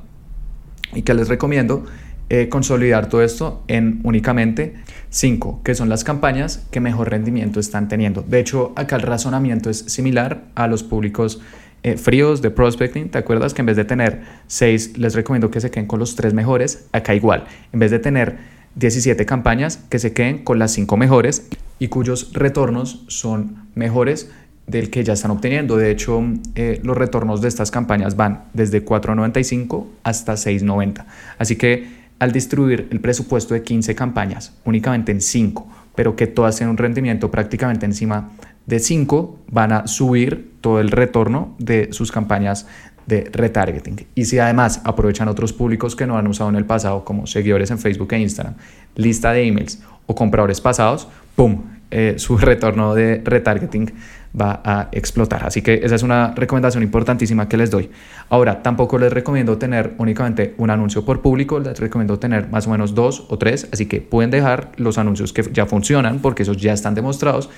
y 0.94 1.02
que 1.02 1.14
les 1.14 1.28
recomiendo 1.28 1.86
eh, 2.30 2.50
consolidar 2.50 3.08
todo 3.08 3.22
esto 3.24 3.64
en 3.68 4.02
únicamente 4.04 4.76
5, 5.10 5.62
que 5.64 5.76
son 5.76 5.88
las 5.88 6.04
campañas 6.04 6.68
que 6.72 6.82
mejor 6.82 7.10
rendimiento 7.10 7.60
están 7.60 7.88
teniendo. 7.88 8.22
De 8.22 8.40
hecho, 8.40 8.74
acá 8.76 8.98
el 8.98 9.04
razonamiento 9.04 9.70
es 9.70 9.78
similar 9.78 10.44
a 10.56 10.68
los 10.68 10.84
públicos 10.84 11.40
eh, 11.88 11.96
fríos 11.96 12.42
de 12.42 12.52
prospecting. 12.52 13.08
¿Te 13.08 13.18
acuerdas 13.18 13.54
que 13.54 13.62
en 13.62 13.68
vez 13.68 13.78
de 13.78 13.86
tener 13.86 14.22
6, 14.48 14.98
les 14.98 15.16
recomiendo 15.16 15.50
que 15.50 15.62
se 15.62 15.72
queden 15.72 15.88
con 15.88 16.00
los 16.00 16.18
3 16.18 16.34
mejores? 16.34 16.88
Acá 16.92 17.16
igual. 17.16 17.46
En 17.72 17.80
vez 17.80 17.92
de 17.92 18.00
tener 18.00 18.38
17 18.76 19.26
campañas, 19.26 19.78
que 19.90 19.98
se 19.98 20.12
queden 20.12 20.44
con 20.44 20.60
las 20.60 20.72
5 20.72 20.98
mejores 20.98 21.48
y 21.80 21.88
cuyos 21.88 22.34
retornos 22.34 23.06
son 23.08 23.68
mejores 23.74 24.30
del 24.66 24.90
que 24.90 25.06
ya 25.06 25.14
están 25.14 25.32
obteniendo. 25.32 25.78
De 25.78 25.90
hecho, 25.90 26.22
eh, 26.56 26.82
los 26.84 26.98
retornos 26.98 27.40
de 27.40 27.48
estas 27.48 27.72
campañas 27.72 28.18
van 28.18 28.44
desde 28.54 28.84
4.95 28.84 29.88
hasta 30.04 30.34
6.90. 30.34 31.06
Así 31.38 31.56
que 31.56 31.88
al 32.20 32.34
distribuir 32.34 32.90
el 32.92 33.00
presupuesto 33.00 33.54
de 33.54 33.64
15 33.64 33.96
campañas 33.96 34.52
únicamente 34.66 35.14
en 35.14 35.22
5, 35.22 35.66
pero 35.96 36.18
que 36.18 36.28
todas 36.28 36.58
tienen 36.58 36.72
un 36.72 36.78
rendimiento 36.78 37.32
prácticamente 37.32 37.86
encima 37.86 38.32
de 38.68 38.80
5, 38.80 39.40
van 39.50 39.72
a 39.72 39.88
subir 39.88 40.52
todo 40.62 40.80
el 40.80 40.92
retorno 40.92 41.56
de 41.58 41.90
sus 41.92 42.12
campañas 42.12 42.68
de 43.08 43.30
retargeting. 43.32 44.06
Y 44.14 44.26
si 44.26 44.38
además 44.38 44.82
aprovechan 44.84 45.30
otros 45.30 45.54
públicos 45.54 45.96
que 45.96 46.06
no 46.06 46.18
han 46.18 46.28
usado 46.28 46.50
en 46.50 46.58
el 46.58 46.66
pasado, 46.66 47.04
como 47.06 47.26
seguidores 47.26 47.72
en 47.72 47.80
Facebook 47.80 48.14
e 48.14 48.20
Instagram, 48.20 48.56
lista 48.96 49.32
de 49.32 49.48
emails 49.48 49.82
o 50.06 50.14
compradores 50.14 50.62
pasados, 50.62 51.08
¡pum! 51.36 51.64
Eh, 51.90 52.16
su 52.18 52.38
retorno 52.38 52.94
de 52.94 53.22
retargeting 53.24 53.94
va 54.40 54.62
a 54.64 54.90
explotar. 54.92 55.46
Así 55.46 55.62
que 55.62 55.76
esa 55.84 55.96
es 55.96 56.04
una 56.04 56.34
recomendación 56.36 56.84
importantísima 56.84 57.48
que 57.48 57.56
les 57.56 57.72
doy. 57.72 57.90
Ahora, 58.30 58.62
tampoco 58.62 58.98
les 58.98 59.12
recomiendo 59.12 59.58
tener 59.58 59.94
únicamente 59.98 60.54
un 60.58 60.70
anuncio 60.70 61.06
por 61.06 61.22
público, 61.22 61.60
les 61.60 61.80
recomiendo 61.80 62.20
tener 62.20 62.50
más 62.50 62.68
o 62.68 62.72
menos 62.72 62.94
dos 62.94 63.26
o 63.30 63.38
tres, 63.38 63.70
así 63.72 63.86
que 63.86 64.02
pueden 64.02 64.30
dejar 64.30 64.74
los 64.76 64.98
anuncios 64.98 65.32
que 65.32 65.44
ya 65.54 65.66
funcionan 65.66 66.20
porque 66.20 66.44
esos 66.44 66.58
ya 66.58 66.74
están 66.74 66.94
demostrados 66.94 67.50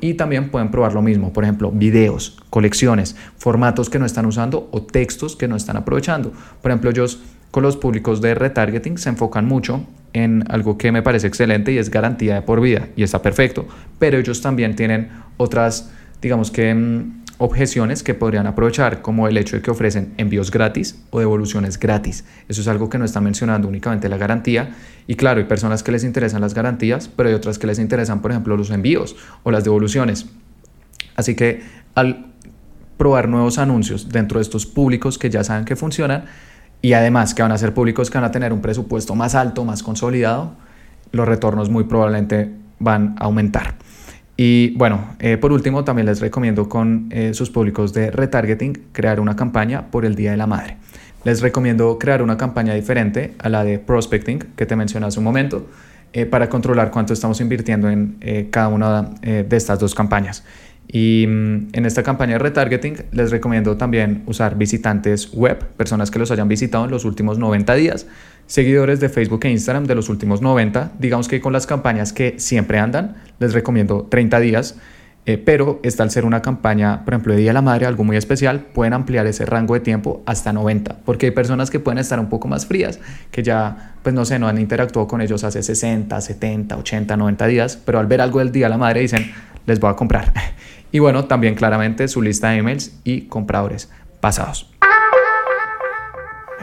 y 0.00 0.14
también 0.14 0.50
pueden 0.50 0.70
probar 0.70 0.92
lo 0.92 1.02
mismo, 1.02 1.32
por 1.32 1.44
ejemplo, 1.44 1.70
videos, 1.70 2.38
colecciones, 2.50 3.16
formatos 3.36 3.90
que 3.90 3.98
no 3.98 4.06
están 4.06 4.26
usando 4.26 4.68
o 4.70 4.82
textos 4.82 5.36
que 5.36 5.48
no 5.48 5.56
están 5.56 5.76
aprovechando. 5.76 6.32
Por 6.60 6.70
ejemplo, 6.70 6.90
ellos 6.90 7.20
con 7.50 7.62
los 7.62 7.76
públicos 7.76 8.20
de 8.20 8.34
retargeting 8.34 8.98
se 8.98 9.08
enfocan 9.08 9.46
mucho 9.46 9.86
en 10.12 10.44
algo 10.48 10.76
que 10.78 10.92
me 10.92 11.02
parece 11.02 11.26
excelente 11.26 11.72
y 11.72 11.78
es 11.78 11.90
garantía 11.90 12.34
de 12.34 12.42
por 12.42 12.60
vida 12.60 12.88
y 12.96 13.02
está 13.02 13.22
perfecto, 13.22 13.66
pero 13.98 14.18
ellos 14.18 14.40
también 14.40 14.76
tienen 14.76 15.10
otras, 15.36 15.90
digamos 16.20 16.50
que 16.50 16.74
mm, 16.74 17.23
objeciones 17.44 18.02
que 18.02 18.14
podrían 18.14 18.46
aprovechar, 18.46 19.02
como 19.02 19.28
el 19.28 19.36
hecho 19.36 19.56
de 19.56 19.62
que 19.62 19.70
ofrecen 19.70 20.14
envíos 20.16 20.50
gratis 20.50 21.02
o 21.10 21.18
devoluciones 21.18 21.78
gratis. 21.78 22.24
Eso 22.48 22.62
es 22.62 22.68
algo 22.68 22.88
que 22.88 22.96
no 22.96 23.04
está 23.04 23.20
mencionando 23.20 23.68
únicamente 23.68 24.08
la 24.08 24.16
garantía. 24.16 24.74
Y 25.06 25.16
claro, 25.16 25.40
hay 25.40 25.46
personas 25.46 25.82
que 25.82 25.92
les 25.92 26.04
interesan 26.04 26.40
las 26.40 26.54
garantías, 26.54 27.08
pero 27.08 27.28
hay 27.28 27.34
otras 27.34 27.58
que 27.58 27.66
les 27.66 27.78
interesan, 27.78 28.22
por 28.22 28.30
ejemplo, 28.30 28.56
los 28.56 28.70
envíos 28.70 29.14
o 29.42 29.50
las 29.50 29.62
devoluciones. 29.62 30.26
Así 31.16 31.34
que 31.34 31.62
al 31.94 32.26
probar 32.96 33.28
nuevos 33.28 33.58
anuncios 33.58 34.08
dentro 34.08 34.38
de 34.38 34.42
estos 34.42 34.64
públicos 34.64 35.18
que 35.18 35.28
ya 35.28 35.44
saben 35.44 35.66
que 35.66 35.76
funcionan 35.76 36.24
y 36.80 36.94
además 36.94 37.34
que 37.34 37.42
van 37.42 37.52
a 37.52 37.58
ser 37.58 37.74
públicos 37.74 38.08
que 38.08 38.16
van 38.16 38.24
a 38.24 38.30
tener 38.30 38.54
un 38.54 38.62
presupuesto 38.62 39.14
más 39.14 39.34
alto, 39.34 39.64
más 39.64 39.82
consolidado, 39.82 40.54
los 41.12 41.28
retornos 41.28 41.68
muy 41.68 41.84
probablemente 41.84 42.50
van 42.78 43.16
a 43.18 43.24
aumentar. 43.24 43.74
Y 44.36 44.76
bueno, 44.76 45.14
eh, 45.20 45.36
por 45.36 45.52
último, 45.52 45.84
también 45.84 46.06
les 46.06 46.20
recomiendo 46.20 46.68
con 46.68 47.08
eh, 47.10 47.34
sus 47.34 47.50
públicos 47.50 47.92
de 47.92 48.10
retargeting 48.10 48.72
crear 48.92 49.20
una 49.20 49.36
campaña 49.36 49.90
por 49.90 50.04
el 50.04 50.16
Día 50.16 50.32
de 50.32 50.36
la 50.36 50.46
Madre. 50.46 50.76
Les 51.24 51.40
recomiendo 51.40 51.98
crear 51.98 52.20
una 52.20 52.36
campaña 52.36 52.74
diferente 52.74 53.34
a 53.38 53.48
la 53.48 53.64
de 53.64 53.78
prospecting 53.78 54.40
que 54.56 54.66
te 54.66 54.76
mencioné 54.76 55.06
hace 55.06 55.20
un 55.20 55.24
momento 55.24 55.66
eh, 56.12 56.26
para 56.26 56.48
controlar 56.48 56.90
cuánto 56.90 57.12
estamos 57.12 57.40
invirtiendo 57.40 57.88
en 57.88 58.18
cada 58.50 58.68
una 58.68 59.02
de 59.22 59.56
estas 59.56 59.78
dos 59.78 59.94
campañas. 59.94 60.44
Y 60.88 61.26
mm, 61.26 61.68
en 61.72 61.86
esta 61.86 62.02
campaña 62.02 62.34
de 62.34 62.38
retargeting 62.40 62.96
les 63.12 63.30
recomiendo 63.30 63.76
también 63.76 64.22
usar 64.26 64.56
visitantes 64.56 65.32
web, 65.32 65.64
personas 65.76 66.10
que 66.10 66.18
los 66.18 66.30
hayan 66.30 66.48
visitado 66.48 66.84
en 66.84 66.90
los 66.90 67.04
últimos 67.04 67.38
90 67.38 67.74
días, 67.74 68.06
seguidores 68.46 69.00
de 69.00 69.08
Facebook 69.08 69.44
e 69.44 69.50
Instagram 69.50 69.84
de 69.84 69.94
los 69.94 70.08
últimos 70.08 70.42
90, 70.42 70.92
digamos 70.98 71.28
que 71.28 71.40
con 71.40 71.52
las 71.52 71.66
campañas 71.66 72.12
que 72.12 72.38
siempre 72.38 72.78
andan, 72.78 73.16
les 73.38 73.52
recomiendo 73.52 74.06
30 74.10 74.40
días, 74.40 74.76
eh, 75.26 75.38
pero 75.38 75.80
esta 75.82 76.02
al 76.02 76.10
ser 76.10 76.26
una 76.26 76.42
campaña, 76.42 77.02
por 77.04 77.14
ejemplo, 77.14 77.32
de 77.32 77.40
Día 77.40 77.50
de 77.50 77.54
la 77.54 77.62
Madre, 77.62 77.86
algo 77.86 78.04
muy 78.04 78.16
especial, 78.16 78.60
pueden 78.60 78.92
ampliar 78.92 79.26
ese 79.26 79.46
rango 79.46 79.72
de 79.72 79.80
tiempo 79.80 80.22
hasta 80.26 80.52
90, 80.52 80.98
porque 81.04 81.26
hay 81.26 81.32
personas 81.32 81.70
que 81.70 81.80
pueden 81.80 81.98
estar 81.98 82.20
un 82.20 82.28
poco 82.28 82.46
más 82.46 82.66
frías, 82.66 83.00
que 83.30 83.42
ya, 83.42 83.94
pues 84.02 84.14
no 84.14 84.26
sé, 84.26 84.38
no 84.38 84.48
han 84.48 84.58
interactuado 84.58 85.08
con 85.08 85.22
ellos 85.22 85.42
hace 85.42 85.62
60, 85.62 86.20
70, 86.20 86.76
80, 86.76 87.16
90 87.16 87.46
días, 87.46 87.78
pero 87.82 87.98
al 87.98 88.06
ver 88.06 88.20
algo 88.20 88.40
del 88.40 88.52
Día 88.52 88.66
de 88.66 88.70
la 88.70 88.78
Madre 88.78 89.00
dicen, 89.00 89.32
les 89.66 89.80
voy 89.80 89.90
a 89.90 89.94
comprar. 89.94 90.32
Y 90.92 91.00
bueno, 91.00 91.24
también 91.24 91.56
claramente 91.56 92.06
su 92.06 92.22
lista 92.22 92.50
de 92.50 92.58
emails 92.58 92.92
y 93.02 93.22
compradores 93.22 93.90
pasados. 94.20 94.70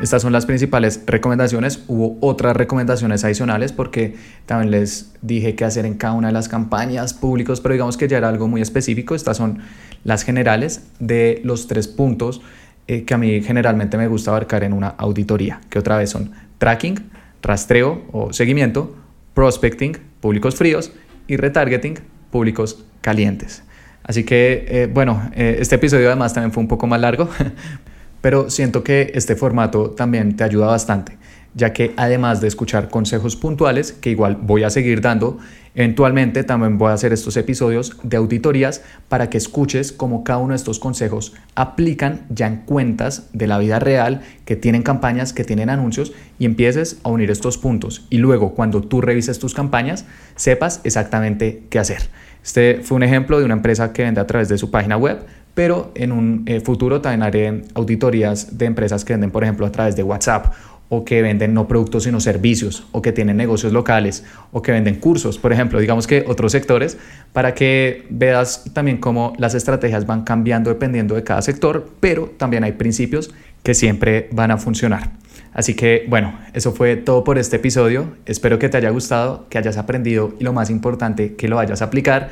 Estas 0.02 0.24
son 0.24 0.34
las 0.34 0.46
principales 0.46 1.02
recomendaciones. 1.06 1.84
Hubo 1.88 2.18
otras 2.22 2.56
recomendaciones 2.56 3.24
adicionales 3.24 3.72
porque 3.72 4.16
también 4.48 4.72
les 4.72 5.14
dije 5.22 5.56
qué 5.56 5.64
hacer 5.64 5.86
en 5.86 5.94
cada 5.94 6.14
una 6.14 6.28
de 6.28 6.34
las 6.34 6.50
campañas 6.50 7.14
públicos, 7.14 7.62
pero 7.62 7.74
digamos 7.74 7.98
que 7.98 8.08
ya 8.08 8.18
era 8.18 8.28
algo 8.28 8.48
muy 8.48 8.62
específico. 8.62 9.14
Estas 9.14 9.38
son 9.38 9.60
las 10.04 10.24
generales 10.24 10.88
de 11.00 11.42
los 11.44 11.68
tres 11.68 11.88
puntos 11.88 12.42
eh, 12.88 13.04
que 13.04 13.14
a 13.14 13.18
mí 13.18 13.42
generalmente 13.42 13.96
me 13.98 14.08
gusta 14.08 14.32
abarcar 14.32 14.64
en 14.64 14.74
una 14.74 14.88
auditoría, 14.88 15.62
que 15.70 15.78
otra 15.78 15.98
vez 15.98 16.10
son 16.10 16.32
tracking, 16.58 17.00
rastreo 17.44 18.02
o 18.12 18.34
seguimiento, 18.34 18.96
prospecting, 19.36 19.98
públicos 20.20 20.56
fríos 20.56 20.92
y 21.28 21.38
retargeting, 21.38 22.00
públicos 22.32 22.84
calientes. 23.02 23.64
Así 24.04 24.24
que, 24.24 24.66
eh, 24.68 24.90
bueno, 24.92 25.30
eh, 25.36 25.58
este 25.60 25.76
episodio 25.76 26.08
además 26.08 26.34
también 26.34 26.52
fue 26.52 26.62
un 26.62 26.68
poco 26.68 26.88
más 26.88 27.00
largo, 27.00 27.30
pero 28.22 28.50
siento 28.50 28.84
que 28.84 29.12
este 29.16 29.36
formato 29.36 29.90
también 29.90 30.36
te 30.36 30.44
ayuda 30.44 30.68
bastante, 30.68 31.18
ya 31.54 31.74
que 31.74 31.94
además 31.98 32.40
de 32.40 32.48
escuchar 32.48 32.90
consejos 32.90 33.36
puntuales, 33.36 33.92
que 33.92 34.12
igual 34.12 34.38
voy 34.42 34.64
a 34.64 34.70
seguir 34.70 35.02
dando, 35.02 35.38
eventualmente 35.76 36.44
también 36.44 36.78
voy 36.78 36.92
a 36.92 36.94
hacer 36.94 37.14
estos 37.14 37.38
episodios 37.38 37.98
de 38.04 38.18
auditorías 38.18 38.84
para 39.10 39.30
que 39.30 39.38
escuches 39.38 39.92
cómo 39.92 40.24
cada 40.24 40.40
uno 40.40 40.50
de 40.50 40.58
estos 40.58 40.80
consejos 40.80 41.34
aplican 41.56 42.26
ya 42.30 42.48
en 42.48 42.58
cuentas 42.58 43.30
de 43.34 43.48
la 43.48 43.58
vida 43.58 43.80
real, 43.80 44.22
que 44.46 44.56
tienen 44.56 44.84
campañas, 44.84 45.34
que 45.34 45.44
tienen 45.44 45.70
anuncios, 45.70 46.14
y 46.40 46.46
empieces 46.46 47.00
a 47.04 47.10
unir 47.10 47.32
estos 47.32 47.58
puntos. 47.58 48.06
Y 48.10 48.18
luego, 48.18 48.54
cuando 48.54 48.82
tú 48.82 49.02
revises 49.02 49.40
tus 49.40 49.54
campañas, 49.54 50.06
sepas 50.36 50.82
exactamente 50.84 51.64
qué 51.70 51.80
hacer. 51.80 52.10
Este 52.44 52.80
fue 52.82 52.96
un 52.96 53.04
ejemplo 53.04 53.40
de 53.40 53.46
una 53.46 53.54
empresa 53.54 53.94
que 53.94 54.04
vende 54.04 54.20
a 54.20 54.28
través 54.28 54.50
de 54.50 54.58
su 54.58 54.72
página 54.72 54.98
web, 54.98 55.20
pero 55.54 55.92
en 55.96 56.12
un 56.12 56.44
eh, 56.46 56.60
futuro 56.60 57.02
también 57.02 57.24
haré 57.24 57.62
auditorías 57.74 58.58
de 58.58 58.66
empresas 58.66 59.06
que 59.06 59.14
venden, 59.14 59.32
por 59.32 59.44
ejemplo, 59.44 59.66
a 59.66 59.72
través 59.72 59.96
de 59.96 60.04
WhatsApp 60.04 60.54
o 60.94 61.06
que 61.06 61.22
venden 61.22 61.54
no 61.54 61.70
productos 61.70 62.04
sino 62.04 62.20
servicios 62.20 62.86
o 62.92 63.02
que 63.02 63.14
tienen 63.14 63.38
negocios 63.38 63.72
locales 63.72 64.26
o 64.52 64.62
que 64.62 64.74
venden 64.74 64.96
cursos, 64.96 65.38
por 65.38 65.54
ejemplo, 65.54 65.80
digamos 65.80 66.06
que 66.06 66.26
otros 66.28 66.52
sectores, 66.52 66.98
para 67.32 67.54
que 67.54 68.06
veas 68.10 68.66
también 68.74 68.98
cómo 68.98 69.32
las 69.38 69.56
estrategias 69.56 70.06
van 70.06 70.24
cambiando 70.26 70.70
dependiendo 70.70 71.16
de 71.16 71.24
cada 71.24 71.42
sector, 71.42 71.90
pero 72.02 72.34
también 72.38 72.66
hay 72.66 72.74
principios 72.74 73.34
que 73.64 73.74
siempre 73.74 74.28
van 74.34 74.52
a 74.52 74.58
funcionar. 74.58 75.12
Así 75.54 75.76
que 75.76 76.06
bueno, 76.10 76.38
eso 76.54 76.74
fue 76.74 76.98
todo 76.98 77.24
por 77.24 77.38
este 77.38 77.56
episodio. 77.56 78.16
Espero 78.26 78.60
que 78.60 78.68
te 78.68 78.76
haya 78.76 78.90
gustado, 78.90 79.48
que 79.50 79.58
hayas 79.58 79.78
aprendido 79.78 80.34
y 80.40 80.44
lo 80.44 80.52
más 80.52 80.70
importante, 80.70 81.36
que 81.36 81.48
lo 81.48 81.56
vayas 81.56 81.82
a 81.82 81.86
aplicar. 81.86 82.32